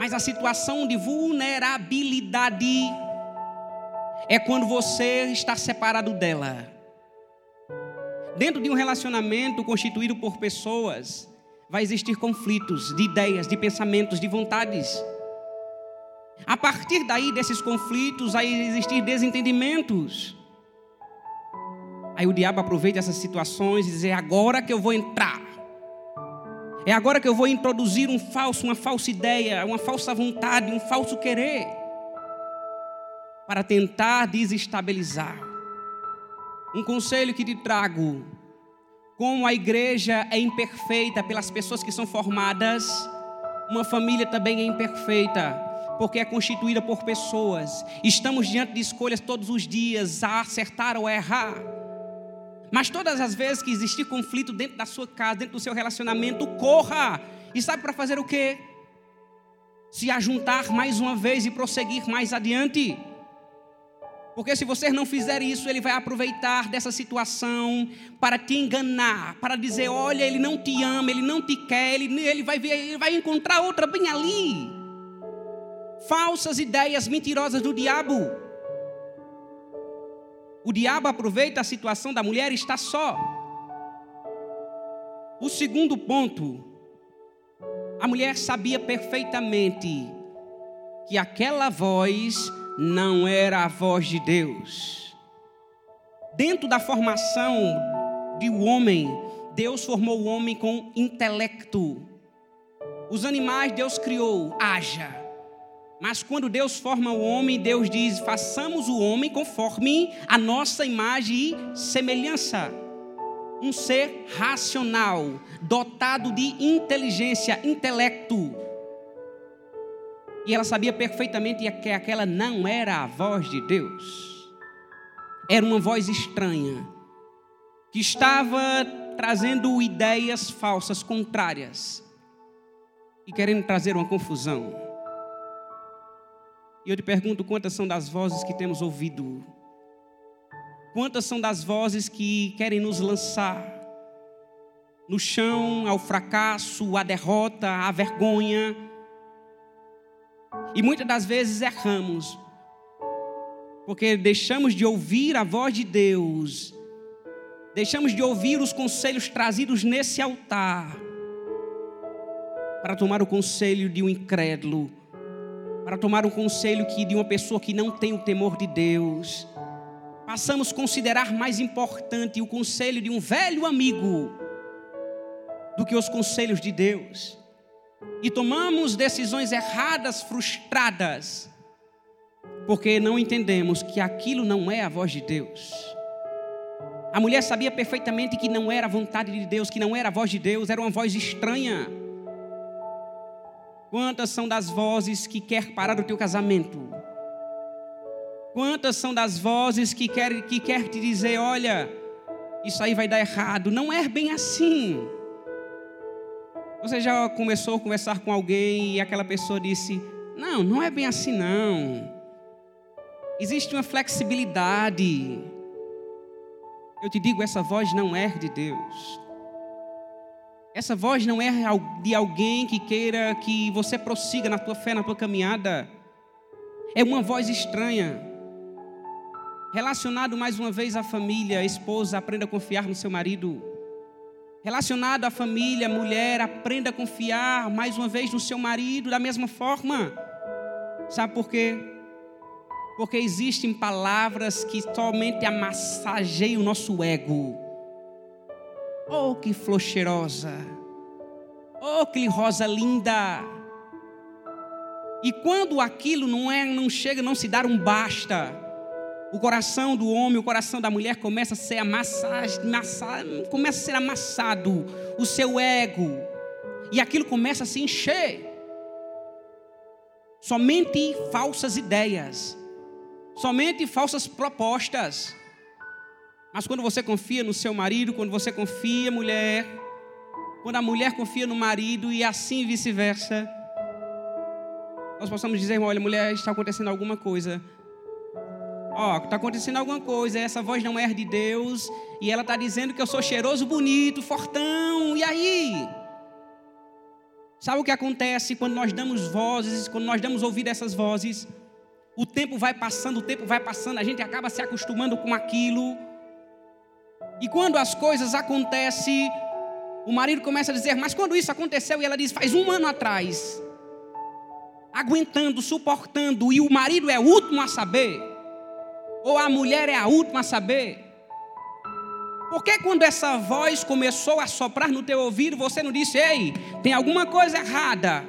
mas 0.00 0.12
a 0.12 0.18
situação 0.18 0.86
de 0.86 0.96
vulnerabilidade 0.96 2.82
é 4.28 4.38
quando 4.38 4.66
você 4.66 5.26
está 5.26 5.54
separado 5.54 6.12
dela. 6.14 6.79
Dentro 8.40 8.62
de 8.62 8.70
um 8.70 8.74
relacionamento 8.74 9.62
constituído 9.62 10.16
por 10.16 10.38
pessoas, 10.38 11.28
vai 11.68 11.82
existir 11.82 12.16
conflitos 12.16 12.96
de 12.96 13.02
ideias, 13.02 13.46
de 13.46 13.54
pensamentos, 13.54 14.18
de 14.18 14.26
vontades. 14.26 14.88
A 16.46 16.56
partir 16.56 17.06
daí 17.06 17.32
desses 17.32 17.60
conflitos, 17.60 18.32
vai 18.32 18.46
existir 18.46 19.02
desentendimentos. 19.02 20.34
Aí 22.16 22.26
o 22.26 22.32
diabo 22.32 22.60
aproveita 22.60 22.98
essas 22.98 23.16
situações 23.16 23.86
e 23.86 23.90
diz: 23.90 24.04
é 24.04 24.14
agora 24.14 24.62
que 24.62 24.72
eu 24.72 24.80
vou 24.80 24.94
entrar. 24.94 25.38
É 26.86 26.92
agora 26.94 27.20
que 27.20 27.28
eu 27.28 27.34
vou 27.34 27.46
introduzir 27.46 28.08
um 28.08 28.18
falso, 28.18 28.64
uma 28.64 28.74
falsa 28.74 29.10
ideia, 29.10 29.66
uma 29.66 29.76
falsa 29.76 30.14
vontade, 30.14 30.72
um 30.72 30.80
falso 30.80 31.18
querer, 31.18 31.66
para 33.46 33.62
tentar 33.62 34.24
desestabilizar. 34.24 35.49
Um 36.74 36.84
conselho 36.84 37.34
que 37.34 37.44
te 37.44 37.54
trago: 37.56 38.24
como 39.16 39.46
a 39.46 39.52
igreja 39.52 40.26
é 40.30 40.38
imperfeita 40.38 41.22
pelas 41.22 41.50
pessoas 41.50 41.82
que 41.82 41.90
são 41.90 42.06
formadas, 42.06 42.88
uma 43.70 43.84
família 43.84 44.26
também 44.26 44.60
é 44.60 44.64
imperfeita, 44.64 45.52
porque 45.98 46.18
é 46.18 46.24
constituída 46.24 46.80
por 46.80 47.02
pessoas. 47.02 47.84
Estamos 48.04 48.48
diante 48.48 48.72
de 48.72 48.80
escolhas 48.80 49.20
todos 49.20 49.50
os 49.50 49.66
dias, 49.66 50.22
a 50.22 50.40
acertar 50.40 50.96
ou 50.96 51.06
a 51.06 51.12
errar. 51.12 51.54
Mas 52.72 52.88
todas 52.88 53.20
as 53.20 53.34
vezes 53.34 53.62
que 53.62 53.72
existir 53.72 54.04
conflito 54.04 54.52
dentro 54.52 54.76
da 54.76 54.86
sua 54.86 55.06
casa, 55.06 55.40
dentro 55.40 55.54
do 55.54 55.60
seu 55.60 55.74
relacionamento, 55.74 56.46
corra. 56.46 57.20
E 57.52 57.60
sabe 57.60 57.82
para 57.82 57.92
fazer 57.92 58.16
o 58.16 58.24
quê? 58.24 58.58
Se 59.90 60.08
ajuntar 60.08 60.70
mais 60.70 61.00
uma 61.00 61.16
vez 61.16 61.44
e 61.44 61.50
prosseguir 61.50 62.08
mais 62.08 62.32
adiante. 62.32 62.96
Porque 64.40 64.56
se 64.56 64.64
você 64.64 64.88
não 64.88 65.04
fizer 65.04 65.42
isso, 65.42 65.68
ele 65.68 65.82
vai 65.82 65.92
aproveitar 65.92 66.70
dessa 66.70 66.90
situação 66.90 67.86
para 68.18 68.38
te 68.38 68.56
enganar, 68.56 69.38
para 69.38 69.54
dizer: 69.54 69.90
olha, 69.90 70.24
ele 70.24 70.38
não 70.38 70.56
te 70.56 70.82
ama, 70.82 71.10
ele 71.10 71.20
não 71.20 71.42
te 71.42 71.54
quer, 71.66 71.92
ele, 71.92 72.18
ele, 72.26 72.42
vai, 72.42 72.58
ver, 72.58 72.70
ele 72.70 72.96
vai 72.96 73.14
encontrar 73.14 73.60
outra 73.60 73.86
bem 73.86 74.08
ali. 74.08 74.70
Falsas 76.08 76.58
ideias 76.58 77.06
mentirosas 77.06 77.60
do 77.60 77.74
diabo. 77.74 78.14
O 80.64 80.72
diabo 80.72 81.06
aproveita 81.06 81.60
a 81.60 81.64
situação 81.64 82.14
da 82.14 82.22
mulher 82.22 82.50
e 82.50 82.54
está 82.54 82.78
só. 82.78 83.18
O 85.38 85.50
segundo 85.50 85.98
ponto, 85.98 86.64
a 88.00 88.08
mulher 88.08 88.38
sabia 88.38 88.78
perfeitamente 88.78 90.10
que 91.06 91.18
aquela 91.18 91.68
voz 91.68 92.50
não 92.82 93.28
era 93.28 93.62
a 93.62 93.68
voz 93.68 94.06
de 94.06 94.18
Deus. 94.20 95.14
Dentro 96.34 96.66
da 96.66 96.80
formação 96.80 97.76
de 98.38 98.48
um 98.48 98.66
homem, 98.66 99.06
Deus 99.54 99.84
formou 99.84 100.18
o 100.18 100.24
homem 100.24 100.54
com 100.54 100.90
intelecto. 100.96 102.08
Os 103.10 103.26
animais 103.26 103.72
Deus 103.72 103.98
criou, 103.98 104.56
haja. 104.58 105.14
Mas 106.00 106.22
quando 106.22 106.48
Deus 106.48 106.80
forma 106.80 107.12
o 107.12 107.20
homem, 107.20 107.60
Deus 107.60 107.90
diz: 107.90 108.18
façamos 108.20 108.88
o 108.88 108.98
homem 108.98 109.28
conforme 109.28 110.10
a 110.26 110.38
nossa 110.38 110.86
imagem 110.86 111.36
e 111.36 111.78
semelhança. 111.78 112.72
Um 113.60 113.74
ser 113.74 114.24
racional, 114.38 115.38
dotado 115.60 116.32
de 116.32 116.64
inteligência, 116.64 117.60
intelecto. 117.62 118.69
E 120.50 120.54
ela 120.54 120.64
sabia 120.64 120.92
perfeitamente 120.92 121.70
que 121.80 121.90
aquela 121.90 122.26
não 122.26 122.66
era 122.66 123.04
a 123.04 123.06
voz 123.06 123.48
de 123.48 123.60
Deus. 123.68 124.50
Era 125.48 125.64
uma 125.64 125.78
voz 125.78 126.08
estranha, 126.08 126.84
que 127.92 128.00
estava 128.00 128.58
trazendo 129.16 129.80
ideias 129.80 130.50
falsas, 130.50 131.04
contrárias, 131.04 132.04
e 133.28 133.32
querendo 133.32 133.64
trazer 133.64 133.94
uma 133.94 134.08
confusão. 134.08 134.74
E 136.84 136.90
eu 136.90 136.96
te 136.96 137.02
pergunto: 137.04 137.44
quantas 137.44 137.72
são 137.72 137.86
das 137.86 138.08
vozes 138.08 138.42
que 138.42 138.52
temos 138.52 138.82
ouvido? 138.82 139.44
Quantas 140.92 141.26
são 141.26 141.40
das 141.40 141.62
vozes 141.62 142.08
que 142.08 142.56
querem 142.58 142.80
nos 142.80 142.98
lançar 142.98 143.64
no 145.08 145.16
chão, 145.16 145.86
ao 145.86 145.96
fracasso, 145.96 146.96
à 146.96 147.04
derrota, 147.04 147.70
à 147.70 147.92
vergonha? 147.92 148.89
E 150.74 150.82
muitas 150.82 151.06
das 151.06 151.24
vezes 151.24 151.62
erramos, 151.62 152.38
porque 153.86 154.16
deixamos 154.16 154.74
de 154.74 154.84
ouvir 154.84 155.36
a 155.36 155.42
voz 155.42 155.74
de 155.74 155.84
Deus, 155.84 156.74
deixamos 157.74 158.14
de 158.14 158.22
ouvir 158.22 158.60
os 158.60 158.72
conselhos 158.72 159.28
trazidos 159.28 159.82
nesse 159.82 160.22
altar, 160.22 160.96
para 162.82 162.94
tomar 162.96 163.20
o 163.20 163.26
conselho 163.26 163.88
de 163.88 164.02
um 164.02 164.08
incrédulo, 164.08 164.90
para 165.84 165.98
tomar 165.98 166.24
o 166.24 166.30
conselho 166.30 166.86
que, 166.86 167.04
de 167.04 167.14
uma 167.14 167.24
pessoa 167.24 167.60
que 167.60 167.74
não 167.74 167.90
tem 167.90 168.12
o 168.12 168.18
temor 168.18 168.56
de 168.56 168.66
Deus. 168.66 169.46
Passamos 170.24 170.70
a 170.70 170.74
considerar 170.74 171.32
mais 171.32 171.58
importante 171.58 172.40
o 172.40 172.46
conselho 172.46 173.02
de 173.02 173.10
um 173.10 173.18
velho 173.18 173.66
amigo 173.66 174.30
do 175.76 175.84
que 175.84 175.96
os 175.96 176.08
conselhos 176.08 176.60
de 176.60 176.70
Deus 176.70 177.39
e 178.22 178.30
tomamos 178.30 178.96
decisões 178.96 179.52
erradas, 179.52 180.22
frustradas, 180.22 181.50
porque 182.66 183.00
não 183.00 183.18
entendemos 183.18 183.82
que 183.82 184.00
aquilo 184.00 184.44
não 184.44 184.70
é 184.70 184.82
a 184.82 184.88
voz 184.88 185.10
de 185.10 185.20
Deus. 185.20 185.72
A 187.12 187.18
mulher 187.18 187.42
sabia 187.42 187.70
perfeitamente 187.70 188.36
que 188.36 188.48
não 188.48 188.70
era 188.70 188.86
a 188.86 188.90
vontade 188.90 189.32
de 189.32 189.44
Deus, 189.46 189.68
que 189.68 189.80
não 189.80 189.96
era 189.96 190.08
a 190.08 190.12
voz 190.12 190.30
de 190.30 190.38
Deus, 190.38 190.70
era 190.70 190.80
uma 190.80 190.90
voz 190.90 191.14
estranha. 191.14 191.88
Quantas 193.90 194.30
são 194.30 194.46
das 194.46 194.70
vozes 194.70 195.26
que 195.26 195.40
quer 195.40 195.72
parar 195.74 195.98
o 195.98 196.04
teu 196.04 196.16
casamento? 196.16 196.88
Quantas 198.52 198.96
são 198.96 199.12
das 199.12 199.38
vozes 199.38 199.92
que 199.92 200.06
quer, 200.06 200.42
que 200.42 200.60
quer 200.60 200.88
te 200.88 201.00
dizer, 201.00 201.38
olha, 201.38 201.88
isso 202.64 202.82
aí 202.82 202.94
vai 202.94 203.08
dar 203.08 203.18
errado? 203.18 203.70
Não 203.70 203.92
é 203.92 204.08
bem 204.08 204.30
assim. 204.30 205.00
Você 206.82 206.98
já 206.98 207.28
começou 207.28 207.76
a 207.76 207.80
conversar 207.80 208.20
com 208.20 208.32
alguém 208.32 208.94
e 208.94 209.00
aquela 209.00 209.24
pessoa 209.24 209.60
disse, 209.60 210.00
não, 210.34 210.62
não 210.62 210.82
é 210.82 210.90
bem 210.90 211.04
assim 211.04 211.32
não. 211.32 212.10
Existe 213.38 213.74
uma 213.74 213.82
flexibilidade. 213.82 215.38
Eu 217.02 217.10
te 217.10 217.20
digo, 217.20 217.42
essa 217.42 217.62
voz 217.62 217.92
não 217.92 218.16
é 218.16 218.28
de 218.28 218.48
Deus. 218.48 219.20
Essa 220.74 220.96
voz 220.96 221.26
não 221.26 221.42
é 221.42 221.50
de 222.02 222.14
alguém 222.14 222.66
que 222.66 222.78
queira 222.78 223.34
que 223.34 223.70
você 223.72 223.98
prossiga 223.98 224.48
na 224.48 224.58
tua 224.58 224.74
fé, 224.74 224.94
na 224.94 225.02
tua 225.02 225.16
caminhada. 225.16 225.86
É 226.94 227.04
uma 227.04 227.20
voz 227.20 227.48
estranha. 227.48 228.20
Relacionado 229.74 230.36
mais 230.36 230.58
uma 230.58 230.72
vez 230.72 230.96
à 230.96 231.02
família, 231.02 231.64
esposa, 231.64 232.18
aprenda 232.18 232.44
a 232.44 232.48
confiar 232.48 232.88
no 232.88 232.94
seu 232.94 233.10
marido. 233.10 233.69
Relacionado 234.62 235.24
à 235.24 235.30
família, 235.30 235.88
mulher, 235.88 236.40
aprenda 236.42 236.90
a 236.90 236.92
confiar 236.92 237.70
mais 237.70 237.96
uma 237.96 238.08
vez 238.08 238.30
no 238.30 238.38
seu 238.38 238.58
marido 238.58 239.08
da 239.08 239.18
mesma 239.18 239.48
forma. 239.48 240.12
Sabe 241.08 241.32
por 241.32 241.48
quê? 241.48 241.78
Porque 242.98 243.16
existem 243.16 243.72
palavras 243.72 244.62
que 244.62 244.82
somente 244.94 245.46
amassageiam 245.46 246.60
o 246.60 246.64
nosso 246.64 247.02
ego. 247.02 247.58
Oh, 249.08 249.34
que 249.34 249.54
flor 249.54 249.80
cheirosa! 249.80 250.52
Oh, 251.80 252.04
que 252.04 252.26
rosa 252.26 252.66
linda! 252.66 253.42
E 255.24 255.32
quando 255.32 255.80
aquilo 255.80 256.26
não 256.26 256.52
é, 256.52 256.66
não 256.66 256.90
chega, 256.90 257.22
não 257.22 257.34
se 257.34 257.48
dar 257.48 257.64
um 257.64 257.78
basta 257.78 258.69
o 259.32 259.38
coração 259.38 259.96
do 259.96 260.08
homem, 260.08 260.38
o 260.38 260.42
coração 260.42 260.80
da 260.80 260.90
mulher 260.90 261.16
começa 261.16 261.54
a 261.54 261.56
ser 261.56 261.78
amassado, 261.78 263.44
começa 263.48 263.78
a 263.78 263.84
ser 263.84 263.94
amassado, 263.94 264.86
o 265.18 265.24
seu 265.24 265.58
ego, 265.60 266.18
e 266.90 267.00
aquilo 267.00 267.24
começa 267.24 267.62
a 267.62 267.66
se 267.66 267.80
encher. 267.80 268.48
Somente 270.40 271.14
falsas 271.30 271.76
ideias, 271.76 272.56
somente 273.36 273.86
falsas 273.86 274.26
propostas. 274.26 275.36
Mas 276.52 276.66
quando 276.66 276.82
você 276.82 277.02
confia 277.02 277.44
no 277.44 277.54
seu 277.54 277.72
marido, 277.72 278.12
quando 278.12 278.30
você 278.30 278.50
confia 278.50 279.10
mulher, 279.10 279.64
quando 280.64 280.76
a 280.76 280.82
mulher 280.82 281.12
confia 281.14 281.46
no 281.46 281.54
marido 281.54 282.12
e 282.12 282.24
assim 282.24 282.66
vice-versa, 282.66 283.48
nós 285.20 285.30
possamos 285.30 285.60
dizer, 285.60 285.78
olha, 285.78 286.00
mulher, 286.00 286.32
está 286.32 286.50
acontecendo 286.50 286.88
alguma 286.88 287.16
coisa 287.16 287.62
Ó, 289.02 289.16
está 289.16 289.36
acontecendo 289.36 289.78
alguma 289.78 289.98
coisa, 289.98 290.38
essa 290.38 290.60
voz 290.60 290.84
não 290.84 290.98
é 290.98 291.06
de 291.06 291.24
Deus, 291.24 291.90
e 292.20 292.30
ela 292.30 292.42
está 292.42 292.54
dizendo 292.54 292.92
que 292.92 293.00
eu 293.00 293.06
sou 293.06 293.22
cheiroso, 293.22 293.64
bonito, 293.64 294.20
fortão, 294.20 295.16
e 295.16 295.24
aí? 295.24 295.88
Sabe 297.58 297.80
o 297.80 297.84
que 297.84 297.90
acontece 297.90 298.54
quando 298.54 298.74
nós 298.74 298.92
damos 298.92 299.28
vozes, 299.28 299.88
quando 299.88 300.04
nós 300.04 300.20
damos 300.20 300.42
ouvido 300.42 300.68
a 300.68 300.72
essas 300.72 300.92
vozes? 300.92 301.48
O 302.14 302.26
tempo 302.26 302.58
vai 302.58 302.74
passando, 302.74 303.20
o 303.20 303.22
tempo 303.22 303.46
vai 303.46 303.58
passando, 303.58 303.96
a 303.96 304.04
gente 304.04 304.20
acaba 304.20 304.50
se 304.50 304.60
acostumando 304.60 305.16
com 305.16 305.32
aquilo. 305.32 305.96
E 307.40 307.48
quando 307.48 307.78
as 307.78 307.94
coisas 307.94 308.34
acontecem, 308.34 309.30
o 310.04 310.12
marido 310.12 310.42
começa 310.42 310.72
a 310.72 310.74
dizer: 310.74 310.94
Mas 310.94 311.14
quando 311.14 311.34
isso 311.34 311.50
aconteceu? 311.50 312.02
E 312.02 312.04
ela 312.04 312.18
diz: 312.18 312.32
Faz 312.32 312.52
um 312.52 312.70
ano 312.70 312.86
atrás. 312.86 313.62
Aguentando, 314.92 315.62
suportando, 315.62 316.52
e 316.52 316.60
o 316.60 316.70
marido 316.70 317.08
é 317.08 317.18
o 317.18 317.22
último 317.22 317.62
a 317.62 317.66
saber. 317.66 318.29
Ou 319.22 319.38
a 319.38 319.48
mulher 319.48 319.88
é 319.88 319.96
a 319.96 320.06
última 320.06 320.40
a 320.40 320.42
saber? 320.42 321.10
Porque 322.50 322.78
quando 322.78 323.02
essa 323.02 323.36
voz 323.38 323.84
começou 323.84 324.40
a 324.40 324.46
soprar 324.46 324.88
no 324.88 325.02
teu 325.02 325.20
ouvido, 325.20 325.56
você 325.56 325.82
não 325.82 325.92
disse, 325.92 326.18
ei, 326.18 326.52
tem 326.82 326.92
alguma 326.92 327.24
coisa 327.24 327.58
errada? 327.58 328.24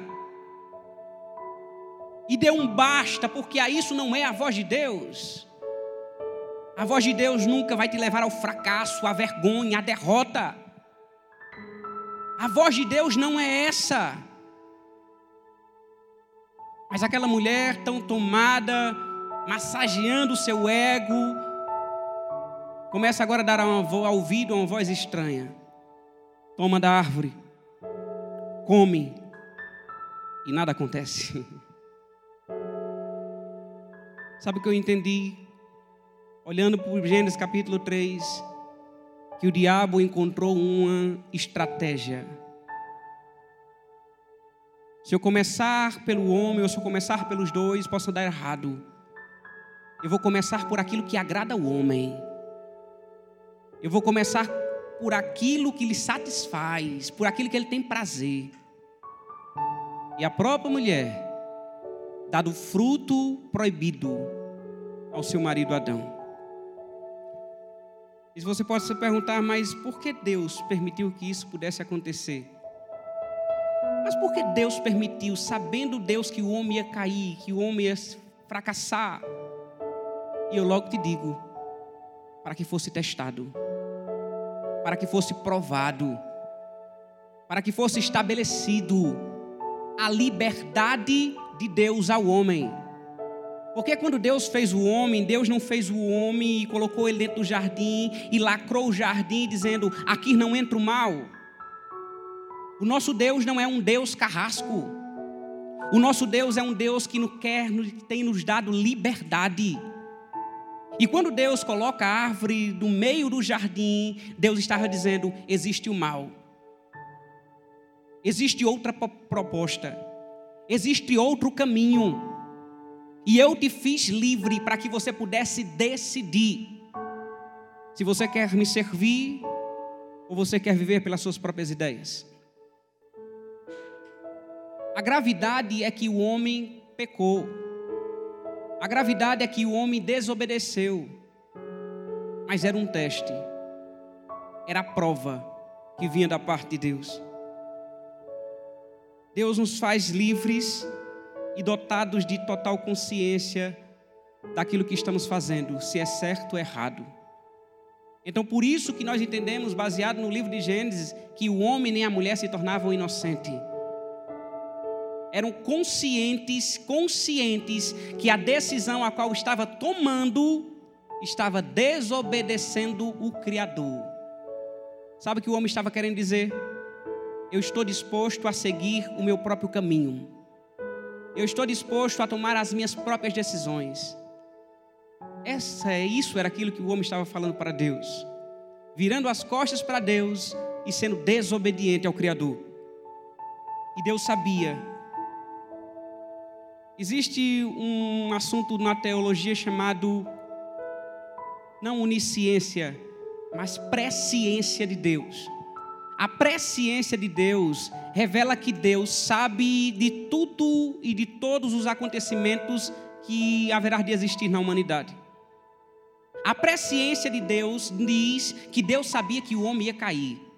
E 2.28 2.36
deu 2.36 2.54
um 2.54 2.66
basta, 2.66 3.28
porque 3.28 3.58
a 3.58 3.68
isso 3.68 3.94
não 3.94 4.14
é 4.14 4.22
a 4.22 4.30
voz 4.30 4.54
de 4.54 4.62
Deus. 4.62 5.48
A 6.76 6.84
voz 6.84 7.02
de 7.02 7.12
Deus 7.12 7.44
nunca 7.46 7.74
vai 7.74 7.88
te 7.88 7.96
levar 7.98 8.22
ao 8.22 8.30
fracasso, 8.30 9.06
à 9.06 9.12
vergonha, 9.12 9.78
à 9.78 9.80
derrota. 9.80 10.54
A 12.38 12.48
voz 12.48 12.74
de 12.74 12.84
Deus 12.84 13.16
não 13.16 13.38
é 13.38 13.64
essa. 13.66 14.16
Mas 16.90 17.02
aquela 17.02 17.26
mulher 17.26 17.82
tão 17.82 18.00
tomada 18.00 18.96
massageando 19.46 20.34
o 20.34 20.36
seu 20.36 20.68
ego. 20.68 21.14
Começa 22.90 23.22
agora 23.22 23.42
a 23.42 23.44
dar 23.44 23.60
ao 23.60 24.14
ouvido 24.14 24.54
uma 24.54 24.66
voz 24.66 24.88
estranha. 24.88 25.54
Toma 26.56 26.78
da 26.78 26.90
árvore, 26.90 27.32
come, 28.66 29.14
e 30.46 30.52
nada 30.52 30.72
acontece. 30.72 31.44
Sabe 34.40 34.58
o 34.58 34.62
que 34.62 34.68
eu 34.68 34.74
entendi? 34.74 35.34
Olhando 36.44 36.76
para 36.76 36.90
o 36.90 37.06
Gênesis 37.06 37.36
capítulo 37.36 37.78
3, 37.78 38.22
que 39.40 39.46
o 39.46 39.52
diabo 39.52 40.00
encontrou 40.00 40.54
uma 40.54 41.18
estratégia. 41.32 42.26
Se 45.04 45.14
eu 45.14 45.20
começar 45.20 46.04
pelo 46.04 46.28
homem 46.30 46.62
ou 46.62 46.68
se 46.68 46.76
eu 46.76 46.82
começar 46.82 47.28
pelos 47.28 47.50
dois, 47.50 47.86
posso 47.86 48.12
dar 48.12 48.24
errado. 48.24 48.91
Eu 50.02 50.10
vou 50.10 50.18
começar 50.18 50.68
por 50.68 50.80
aquilo 50.80 51.04
que 51.04 51.16
agrada 51.16 51.54
o 51.54 51.64
homem. 51.64 52.12
Eu 53.80 53.88
vou 53.88 54.02
começar 54.02 54.48
por 55.00 55.14
aquilo 55.14 55.72
que 55.72 55.86
lhe 55.86 55.94
satisfaz, 55.94 57.08
por 57.08 57.26
aquilo 57.26 57.48
que 57.48 57.56
ele 57.56 57.66
tem 57.66 57.80
prazer. 57.80 58.50
E 60.18 60.24
a 60.24 60.30
própria 60.30 60.70
mulher, 60.70 61.32
dado 62.30 62.50
o 62.50 62.54
fruto 62.54 63.38
proibido 63.52 64.18
ao 65.12 65.22
seu 65.22 65.40
marido 65.40 65.72
Adão. 65.72 66.12
E 68.34 68.40
você 68.40 68.64
pode 68.64 68.84
se 68.84 68.94
perguntar, 68.96 69.40
mas 69.40 69.72
por 69.72 70.00
que 70.00 70.12
Deus 70.12 70.60
permitiu 70.62 71.12
que 71.12 71.30
isso 71.30 71.46
pudesse 71.46 71.80
acontecer? 71.80 72.50
Mas 74.02 74.16
por 74.16 74.32
que 74.32 74.42
Deus 74.54 74.80
permitiu, 74.80 75.36
sabendo 75.36 76.00
Deus 76.00 76.28
que 76.28 76.42
o 76.42 76.50
homem 76.50 76.78
ia 76.78 76.84
cair, 76.90 77.36
que 77.36 77.52
o 77.52 77.60
homem 77.60 77.86
ia 77.86 77.94
fracassar? 78.48 79.22
E 80.52 80.56
eu 80.56 80.64
logo 80.64 80.88
te 80.88 80.98
digo: 80.98 81.40
para 82.44 82.54
que 82.54 82.64
fosse 82.64 82.90
testado, 82.90 83.52
para 84.84 84.96
que 84.96 85.06
fosse 85.06 85.32
provado, 85.34 86.18
para 87.48 87.62
que 87.62 87.72
fosse 87.72 87.98
estabelecido 87.98 89.16
a 89.98 90.10
liberdade 90.10 91.34
de 91.58 91.68
Deus 91.68 92.10
ao 92.10 92.26
homem. 92.26 92.70
Porque 93.74 93.96
quando 93.96 94.18
Deus 94.18 94.48
fez 94.48 94.74
o 94.74 94.84
homem, 94.84 95.24
Deus 95.24 95.48
não 95.48 95.58
fez 95.58 95.88
o 95.88 95.98
homem 95.98 96.62
e 96.62 96.66
colocou 96.66 97.08
ele 97.08 97.18
dentro 97.18 97.36
do 97.36 97.44
jardim 97.44 98.10
e 98.30 98.38
lacrou 98.38 98.88
o 98.88 98.92
jardim 98.92 99.48
dizendo: 99.48 99.90
aqui 100.06 100.36
não 100.36 100.54
entra 100.54 100.76
o 100.76 100.80
mal. 100.80 101.12
O 102.80 102.84
nosso 102.84 103.14
Deus 103.14 103.46
não 103.46 103.60
é 103.60 103.66
um 103.66 103.80
Deus 103.80 104.14
carrasco. 104.14 104.90
O 105.92 105.98
nosso 105.98 106.26
Deus 106.26 106.56
é 106.56 106.62
um 106.62 106.72
Deus 106.72 107.06
que 107.06 107.18
nos 107.18 107.38
quer, 107.38 107.70
tem 108.08 108.24
nos 108.24 108.42
dado 108.44 108.72
liberdade. 108.72 109.78
E 110.98 111.06
quando 111.06 111.30
Deus 111.30 111.64
coloca 111.64 112.04
a 112.04 112.24
árvore 112.26 112.72
no 112.72 112.88
meio 112.88 113.30
do 113.30 113.42
jardim, 113.42 114.34
Deus 114.38 114.58
estava 114.58 114.88
dizendo: 114.88 115.32
existe 115.48 115.88
o 115.88 115.94
mal. 115.94 116.30
Existe 118.24 118.64
outra 118.64 118.92
proposta. 118.92 119.98
Existe 120.68 121.18
outro 121.18 121.50
caminho. 121.50 122.20
E 123.26 123.38
eu 123.38 123.54
te 123.54 123.68
fiz 123.68 124.08
livre 124.08 124.60
para 124.60 124.76
que 124.76 124.88
você 124.88 125.12
pudesse 125.12 125.62
decidir 125.62 126.68
se 127.94 128.04
você 128.04 128.26
quer 128.26 128.52
me 128.54 128.66
servir 128.66 129.42
ou 130.28 130.34
você 130.34 130.58
quer 130.58 130.74
viver 130.74 131.00
pelas 131.02 131.20
suas 131.20 131.38
próprias 131.38 131.70
ideias. 131.70 132.26
A 134.94 135.00
gravidade 135.00 135.82
é 135.82 135.90
que 135.90 136.08
o 136.08 136.18
homem 136.18 136.82
pecou. 136.96 137.46
A 138.82 138.88
gravidade 138.88 139.44
é 139.44 139.46
que 139.46 139.64
o 139.64 139.74
homem 139.74 140.00
desobedeceu, 140.00 141.08
mas 142.48 142.64
era 142.64 142.76
um 142.76 142.84
teste, 142.84 143.32
era 144.66 144.80
a 144.80 144.82
prova 144.82 145.40
que 146.00 146.08
vinha 146.08 146.26
da 146.26 146.36
parte 146.36 146.70
de 146.70 146.78
Deus. 146.78 147.22
Deus 149.36 149.56
nos 149.56 149.78
faz 149.78 150.08
livres 150.08 150.84
e 151.56 151.62
dotados 151.62 152.26
de 152.26 152.44
total 152.44 152.76
consciência 152.76 153.78
daquilo 154.52 154.84
que 154.84 154.94
estamos 154.94 155.26
fazendo, 155.26 155.80
se 155.80 156.00
é 156.00 156.04
certo 156.04 156.54
ou 156.54 156.58
errado. 156.58 157.06
Então, 158.26 158.44
por 158.44 158.64
isso 158.64 158.92
que 158.92 159.04
nós 159.04 159.22
entendemos, 159.22 159.74
baseado 159.74 160.20
no 160.20 160.28
livro 160.28 160.50
de 160.50 160.60
Gênesis, 160.60 161.14
que 161.36 161.48
o 161.48 161.60
homem 161.60 161.92
nem 161.92 162.04
a 162.04 162.10
mulher 162.10 162.36
se 162.36 162.48
tornavam 162.48 162.92
inocentes. 162.92 163.54
Eram 165.32 165.50
conscientes, 165.50 166.76
conscientes 166.76 167.94
que 168.18 168.28
a 168.28 168.36
decisão 168.36 169.02
a 169.02 169.10
qual 169.10 169.32
estava 169.32 169.66
tomando 169.66 170.70
estava 171.22 171.62
desobedecendo 171.62 173.08
o 173.08 173.32
Criador. 173.40 174.02
Sabe 175.18 175.40
o 175.40 175.42
que 175.42 175.48
o 175.48 175.54
homem 175.54 175.66
estava 175.66 175.90
querendo 175.90 176.16
dizer? 176.16 176.52
Eu 177.50 177.60
estou 177.60 177.84
disposto 177.84 178.46
a 178.48 178.52
seguir 178.52 179.06
o 179.16 179.22
meu 179.22 179.38
próprio 179.38 179.68
caminho. 179.68 180.28
Eu 181.34 181.44
estou 181.44 181.64
disposto 181.64 182.20
a 182.20 182.26
tomar 182.26 182.56
as 182.56 182.74
minhas 182.74 182.94
próprias 182.94 183.32
decisões. 183.32 184.16
Essa 185.44 185.92
é 185.92 186.04
isso 186.04 186.38
era 186.38 186.48
aquilo 186.48 186.72
que 186.72 186.82
o 186.82 186.86
homem 186.86 187.00
estava 187.00 187.24
falando 187.24 187.54
para 187.54 187.72
Deus, 187.72 188.26
virando 188.96 189.28
as 189.28 189.42
costas 189.42 189.80
para 189.80 189.98
Deus 189.98 190.56
e 190.84 190.92
sendo 190.92 191.16
desobediente 191.16 192.06
ao 192.06 192.12
Criador. 192.12 192.58
E 193.98 194.02
Deus 194.02 194.22
sabia. 194.24 194.91
Existe 196.98 197.64
um 197.64 198.34
assunto 198.34 198.76
na 198.76 198.94
teologia 198.94 199.54
chamado 199.54 200.26
não 201.82 202.02
onisciência, 202.02 203.00
mas 203.56 203.78
presciência 203.78 204.86
de 204.86 204.94
Deus. 204.94 205.48
A 206.18 206.28
presciência 206.28 207.16
de 207.16 207.28
Deus 207.28 207.90
revela 208.12 208.54
que 208.54 208.70
Deus 208.72 209.10
sabe 209.10 209.90
de 209.92 210.28
tudo 210.30 211.00
e 211.02 211.14
de 211.14 211.24
todos 211.24 211.72
os 211.72 211.86
acontecimentos 211.86 212.92
que 213.26 213.72
haverá 213.72 214.02
de 214.02 214.12
existir 214.12 214.48
na 214.48 214.60
humanidade. 214.60 215.16
A 216.44 216.54
presciência 216.54 217.30
de 217.30 217.40
Deus 217.40 217.92
diz 217.96 218.52
que 218.70 218.82
Deus 218.82 219.06
sabia 219.06 219.40
que 219.40 219.56
o 219.56 219.62
homem 219.62 219.86
ia 219.86 219.94
cair. 219.94 220.51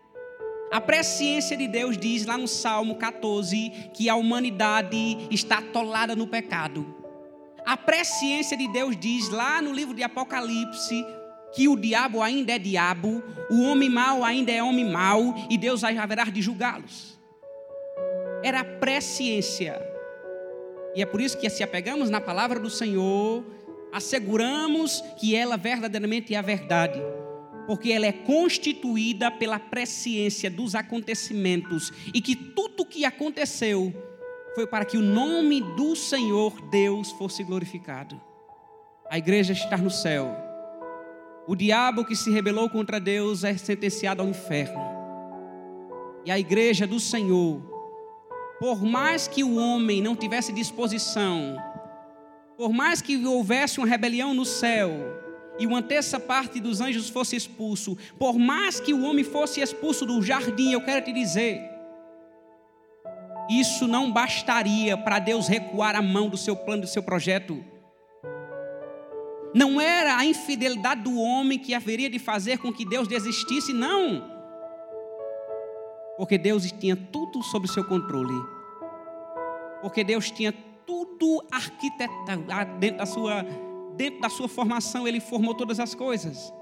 A 0.74 0.80
presciência 0.80 1.56
de 1.56 1.68
Deus 1.68 1.96
diz 1.96 2.26
lá 2.26 2.36
no 2.36 2.48
Salmo 2.48 2.96
14 2.96 3.70
que 3.92 4.08
a 4.08 4.16
humanidade 4.16 5.28
está 5.30 5.58
atolada 5.58 6.16
no 6.16 6.26
pecado. 6.26 6.84
A 7.64 7.76
presciência 7.76 8.56
de 8.56 8.66
Deus 8.66 8.96
diz 8.96 9.28
lá 9.28 9.62
no 9.62 9.72
livro 9.72 9.94
de 9.94 10.02
Apocalipse 10.02 11.06
que 11.54 11.68
o 11.68 11.76
diabo 11.76 12.20
ainda 12.20 12.54
é 12.54 12.58
diabo, 12.58 13.22
o 13.48 13.62
homem 13.62 13.88
mau 13.88 14.24
ainda 14.24 14.50
é 14.50 14.60
homem 14.60 14.84
mau 14.84 15.36
e 15.48 15.56
Deus 15.56 15.84
haverá 15.84 16.24
de 16.24 16.42
julgá-los. 16.42 17.16
Era 18.42 18.62
a 18.62 18.64
presciência. 18.64 19.80
E 20.96 21.02
é 21.02 21.06
por 21.06 21.20
isso 21.20 21.38
que 21.38 21.48
se 21.48 21.62
apegamos 21.62 22.10
na 22.10 22.20
palavra 22.20 22.58
do 22.58 22.68
Senhor, 22.68 23.44
asseguramos 23.92 25.00
que 25.20 25.36
ela 25.36 25.56
verdadeiramente 25.56 26.34
é 26.34 26.36
a 26.36 26.42
verdade, 26.42 27.00
porque 27.66 27.90
ela 27.92 28.06
é 28.06 28.12
constituída 28.12 29.30
pela 29.30 29.58
presciência 29.58 30.50
dos 30.50 30.74
acontecimentos 30.74 31.92
e 32.12 32.20
que 32.20 32.34
tudo 32.34 32.82
o 32.82 32.86
que 32.86 33.04
aconteceu 33.04 33.92
foi 34.54 34.66
para 34.66 34.84
que 34.84 34.96
o 34.96 35.02
nome 35.02 35.60
do 35.60 35.96
Senhor 35.96 36.60
Deus 36.70 37.10
fosse 37.12 37.42
glorificado. 37.42 38.20
A 39.10 39.18
igreja 39.18 39.52
está 39.52 39.76
no 39.76 39.90
céu. 39.90 40.36
O 41.46 41.54
diabo 41.54 42.04
que 42.04 42.16
se 42.16 42.30
rebelou 42.30 42.70
contra 42.70 42.98
Deus 43.00 43.44
é 43.44 43.56
sentenciado 43.56 44.22
ao 44.22 44.28
inferno. 44.28 44.80
E 46.24 46.30
a 46.30 46.38
igreja 46.38 46.86
do 46.86 46.98
Senhor, 46.98 47.60
por 48.58 48.82
mais 48.82 49.28
que 49.28 49.44
o 49.44 49.56
homem 49.56 50.00
não 50.00 50.16
tivesse 50.16 50.52
disposição 50.52 51.56
por 52.56 52.72
mais 52.72 53.02
que 53.02 53.24
houvesse 53.26 53.78
uma 53.78 53.86
rebelião 53.86 54.32
no 54.32 54.44
céu, 54.44 54.90
e 55.58 55.66
uma 55.66 55.82
terça 55.82 56.18
parte 56.18 56.60
dos 56.60 56.80
anjos 56.80 57.08
fosse 57.08 57.36
expulso, 57.36 57.96
por 58.18 58.38
mais 58.38 58.80
que 58.80 58.92
o 58.92 59.04
homem 59.04 59.24
fosse 59.24 59.60
expulso 59.60 60.04
do 60.04 60.20
jardim, 60.22 60.72
eu 60.72 60.80
quero 60.80 61.04
te 61.04 61.12
dizer, 61.12 61.60
isso 63.48 63.86
não 63.86 64.10
bastaria 64.10 64.96
para 64.96 65.18
Deus 65.18 65.48
recuar 65.48 65.94
a 65.94 66.02
mão 66.02 66.28
do 66.28 66.36
seu 66.36 66.56
plano, 66.56 66.82
do 66.82 66.88
seu 66.88 67.02
projeto. 67.02 67.62
Não 69.54 69.80
era 69.80 70.16
a 70.16 70.24
infidelidade 70.24 71.02
do 71.02 71.16
homem 71.16 71.58
que 71.58 71.74
haveria 71.74 72.10
de 72.10 72.18
fazer 72.18 72.58
com 72.58 72.72
que 72.72 72.84
Deus 72.84 73.06
desistisse, 73.06 73.72
não. 73.72 74.32
Porque 76.16 76.38
Deus 76.38 76.70
tinha 76.72 76.96
tudo 76.96 77.42
sob 77.42 77.68
seu 77.68 77.84
controle. 77.84 78.34
Porque 79.80 80.02
Deus 80.02 80.30
tinha 80.30 80.52
tudo 80.86 81.44
arquitetado 81.52 82.44
dentro 82.78 82.98
da 82.98 83.06
sua 83.06 83.44
dentro 83.96 84.20
da 84.20 84.28
sua 84.28 84.48
formação, 84.48 85.06
ele 85.06 85.20
formou 85.20 85.54
todas 85.54 85.80
as 85.80 85.94
coisas 85.94 86.52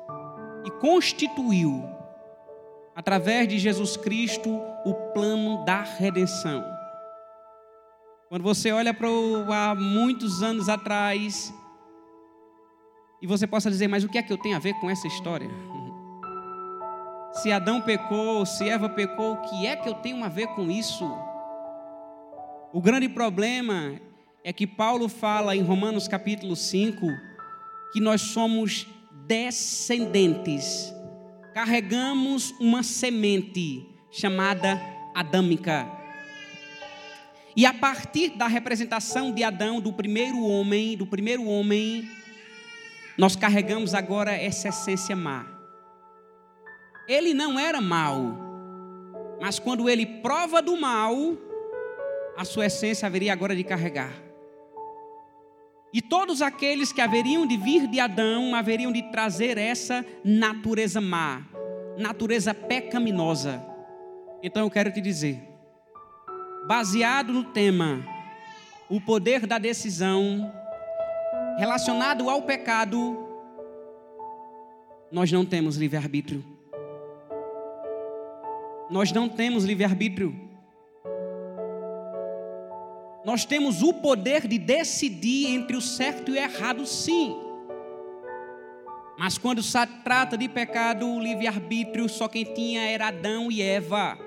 e 0.64 0.70
constituiu 0.72 1.82
através 2.94 3.48
de 3.48 3.58
Jesus 3.58 3.96
Cristo 3.96 4.50
o 4.84 4.94
plano 5.12 5.64
da 5.64 5.82
redenção. 5.82 6.64
Quando 8.28 8.42
você 8.42 8.72
olha 8.72 8.94
para 8.94 9.08
há 9.08 9.74
muitos 9.74 10.42
anos 10.42 10.68
atrás 10.68 11.52
e 13.20 13.26
você 13.26 13.46
possa 13.46 13.70
dizer, 13.70 13.88
mas 13.88 14.04
o 14.04 14.08
que 14.08 14.18
é 14.18 14.22
que 14.22 14.32
eu 14.32 14.38
tenho 14.38 14.56
a 14.56 14.60
ver 14.60 14.74
com 14.74 14.90
essa 14.90 15.06
história? 15.06 15.50
Se 17.32 17.50
Adão 17.50 17.80
pecou, 17.80 18.44
se 18.44 18.68
Eva 18.68 18.90
pecou, 18.90 19.32
o 19.32 19.40
que 19.40 19.66
é 19.66 19.74
que 19.74 19.88
eu 19.88 19.94
tenho 19.94 20.22
a 20.22 20.28
ver 20.28 20.48
com 20.48 20.70
isso? 20.70 21.10
O 22.74 22.80
grande 22.80 23.08
problema 23.08 23.98
é 24.44 24.52
que 24.52 24.66
Paulo 24.66 25.08
fala 25.08 25.54
em 25.54 25.62
Romanos 25.62 26.08
capítulo 26.08 26.56
5 26.56 27.06
que 27.92 28.00
nós 28.00 28.20
somos 28.22 28.88
descendentes, 29.26 30.92
carregamos 31.54 32.52
uma 32.58 32.82
semente 32.82 33.86
chamada 34.10 34.80
adâmica. 35.14 35.88
E 37.54 37.66
a 37.66 37.74
partir 37.74 38.30
da 38.30 38.46
representação 38.46 39.30
de 39.32 39.44
Adão, 39.44 39.80
do 39.80 39.92
primeiro 39.92 40.42
homem, 40.42 40.96
do 40.96 41.06
primeiro 41.06 41.44
homem, 41.44 42.08
nós 43.16 43.36
carregamos 43.36 43.94
agora 43.94 44.32
essa 44.32 44.68
essência 44.68 45.14
má. 45.14 45.46
Ele 47.06 47.34
não 47.34 47.60
era 47.60 47.80
mau, 47.80 48.38
mas 49.40 49.58
quando 49.58 49.88
ele 49.88 50.06
prova 50.06 50.62
do 50.62 50.80
mal, 50.80 51.14
a 52.36 52.44
sua 52.44 52.66
essência 52.66 53.06
haveria 53.06 53.32
agora 53.32 53.54
de 53.54 53.62
carregar. 53.62 54.31
E 55.92 56.00
todos 56.00 56.40
aqueles 56.40 56.92
que 56.92 57.00
haveriam 57.00 57.46
de 57.46 57.56
vir 57.56 57.86
de 57.86 58.00
Adão 58.00 58.54
haveriam 58.54 58.90
de 58.90 59.02
trazer 59.10 59.58
essa 59.58 60.04
natureza 60.24 61.00
má, 61.00 61.42
natureza 61.98 62.54
pecaminosa. 62.54 63.62
Então 64.42 64.62
eu 64.62 64.70
quero 64.70 64.90
te 64.90 65.00
dizer, 65.00 65.42
baseado 66.66 67.32
no 67.32 67.44
tema, 67.44 68.02
o 68.88 69.00
poder 69.00 69.46
da 69.46 69.58
decisão 69.58 70.50
relacionado 71.58 72.30
ao 72.30 72.42
pecado, 72.42 73.28
nós 75.10 75.30
não 75.30 75.44
temos 75.44 75.76
livre-arbítrio. 75.76 76.42
Nós 78.90 79.12
não 79.12 79.28
temos 79.28 79.64
livre-arbítrio. 79.64 80.51
Nós 83.24 83.44
temos 83.44 83.82
o 83.82 83.92
poder 83.92 84.48
de 84.48 84.58
decidir 84.58 85.46
entre 85.46 85.76
o 85.76 85.80
certo 85.80 86.30
e 86.30 86.34
o 86.34 86.36
errado, 86.36 86.84
sim. 86.84 87.36
Mas 89.16 89.38
quando 89.38 89.62
se 89.62 89.78
trata 90.02 90.36
de 90.36 90.48
pecado, 90.48 91.06
o 91.06 91.20
livre-arbítrio, 91.20 92.08
só 92.08 92.26
quem 92.26 92.44
tinha 92.44 92.82
era 92.82 93.08
Adão 93.08 93.52
e 93.52 93.62
Eva. 93.62 94.18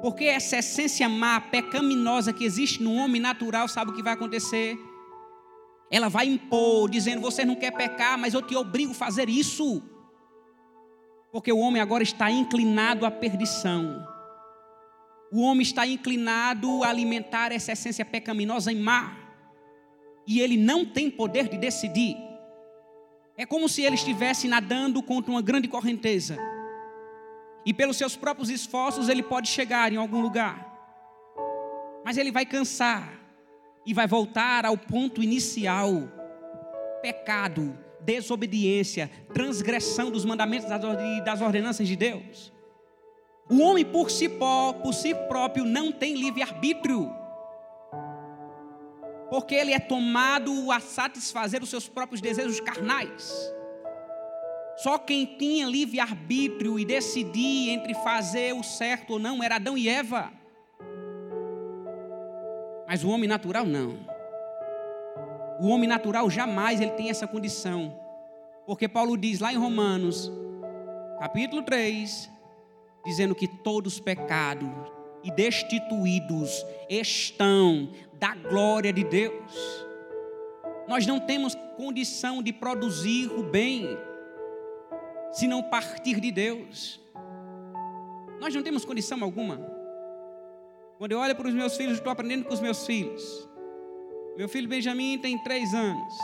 Porque 0.00 0.24
essa 0.24 0.58
essência 0.58 1.08
má, 1.08 1.40
pecaminosa 1.40 2.32
que 2.32 2.44
existe 2.44 2.80
no 2.82 2.94
homem 2.94 3.20
natural, 3.20 3.66
sabe 3.66 3.90
o 3.90 3.94
que 3.94 4.02
vai 4.02 4.12
acontecer? 4.12 4.78
Ela 5.90 6.08
vai 6.08 6.26
impor, 6.26 6.88
dizendo: 6.88 7.20
Você 7.22 7.44
não 7.44 7.56
quer 7.56 7.72
pecar, 7.72 8.16
mas 8.16 8.34
eu 8.34 8.42
te 8.42 8.54
obrigo 8.54 8.92
a 8.92 8.94
fazer 8.94 9.28
isso. 9.28 9.82
Porque 11.32 11.52
o 11.52 11.58
homem 11.58 11.82
agora 11.82 12.04
está 12.04 12.30
inclinado 12.30 13.04
à 13.04 13.10
perdição. 13.10 14.06
O 15.32 15.42
homem 15.42 15.62
está 15.62 15.86
inclinado 15.86 16.84
a 16.84 16.88
alimentar 16.88 17.52
essa 17.52 17.72
essência 17.72 18.04
pecaminosa 18.04 18.72
em 18.72 18.76
mar. 18.76 19.24
E 20.26 20.40
ele 20.40 20.56
não 20.56 20.84
tem 20.84 21.10
poder 21.10 21.48
de 21.48 21.56
decidir. 21.56 22.16
É 23.36 23.44
como 23.44 23.68
se 23.68 23.82
ele 23.82 23.96
estivesse 23.96 24.48
nadando 24.48 25.02
contra 25.02 25.30
uma 25.30 25.42
grande 25.42 25.68
correnteza. 25.68 26.38
E 27.64 27.74
pelos 27.74 27.96
seus 27.96 28.16
próprios 28.16 28.48
esforços 28.48 29.08
ele 29.08 29.22
pode 29.22 29.48
chegar 29.48 29.92
em 29.92 29.96
algum 29.96 30.20
lugar. 30.20 30.64
Mas 32.04 32.16
ele 32.16 32.30
vai 32.30 32.46
cansar 32.46 33.12
e 33.84 33.92
vai 33.92 34.06
voltar 34.06 34.64
ao 34.64 34.78
ponto 34.78 35.22
inicial: 35.22 36.08
pecado, 37.02 37.76
desobediência, 38.00 39.10
transgressão 39.34 40.10
dos 40.10 40.24
mandamentos 40.24 40.68
e 40.70 41.20
das 41.22 41.40
ordenanças 41.40 41.86
de 41.86 41.96
Deus. 41.96 42.55
O 43.48 43.60
homem 43.60 43.84
por 43.84 44.10
si, 44.10 44.28
por 44.28 44.92
si 44.92 45.14
próprio 45.28 45.64
não 45.64 45.92
tem 45.92 46.14
livre-arbítrio. 46.14 47.12
Porque 49.30 49.54
ele 49.54 49.72
é 49.72 49.78
tomado 49.78 50.70
a 50.70 50.80
satisfazer 50.80 51.62
os 51.62 51.70
seus 51.70 51.88
próprios 51.88 52.20
desejos 52.20 52.60
carnais. 52.60 53.32
Só 54.76 54.98
quem 54.98 55.24
tinha 55.24 55.66
livre-arbítrio 55.66 56.78
e 56.78 56.84
decidir 56.84 57.70
entre 57.70 57.94
fazer 57.94 58.52
o 58.52 58.62
certo 58.62 59.14
ou 59.14 59.18
não 59.18 59.42
era 59.42 59.56
Adão 59.56 59.76
e 59.76 59.88
Eva. 59.88 60.30
Mas 62.86 63.02
o 63.02 63.08
homem 63.08 63.28
natural 63.28 63.64
não. 63.64 63.98
O 65.60 65.68
homem 65.68 65.88
natural 65.88 66.28
jamais 66.28 66.80
ele 66.80 66.90
tem 66.92 67.10
essa 67.10 67.26
condição. 67.26 67.98
Porque 68.66 68.88
Paulo 68.88 69.16
diz 69.16 69.40
lá 69.40 69.52
em 69.52 69.56
Romanos, 69.56 70.30
capítulo 71.18 71.62
3, 71.62 72.35
dizendo 73.06 73.34
que 73.34 73.46
todos 73.46 74.00
pecados 74.00 74.68
e 75.22 75.30
destituídos 75.30 76.66
estão 76.90 77.90
da 78.14 78.34
glória 78.34 78.92
de 78.92 79.04
Deus. 79.04 79.86
Nós 80.88 81.06
não 81.06 81.20
temos 81.20 81.54
condição 81.76 82.42
de 82.42 82.52
produzir 82.52 83.30
o 83.32 83.42
bem 83.42 83.86
se 85.32 85.46
não 85.46 85.62
partir 85.62 86.20
de 86.20 86.30
Deus. 86.30 87.00
Nós 88.40 88.54
não 88.54 88.62
temos 88.62 88.84
condição 88.84 89.22
alguma. 89.22 89.60
Quando 90.98 91.12
eu 91.12 91.18
olho 91.18 91.34
para 91.34 91.48
os 91.48 91.54
meus 91.54 91.76
filhos, 91.76 91.98
estou 91.98 92.10
aprendendo 92.10 92.44
com 92.44 92.54
os 92.54 92.60
meus 92.60 92.86
filhos. 92.86 93.48
Meu 94.36 94.48
filho 94.48 94.68
Benjamin 94.68 95.18
tem 95.18 95.38
três 95.38 95.74
anos. 95.74 96.14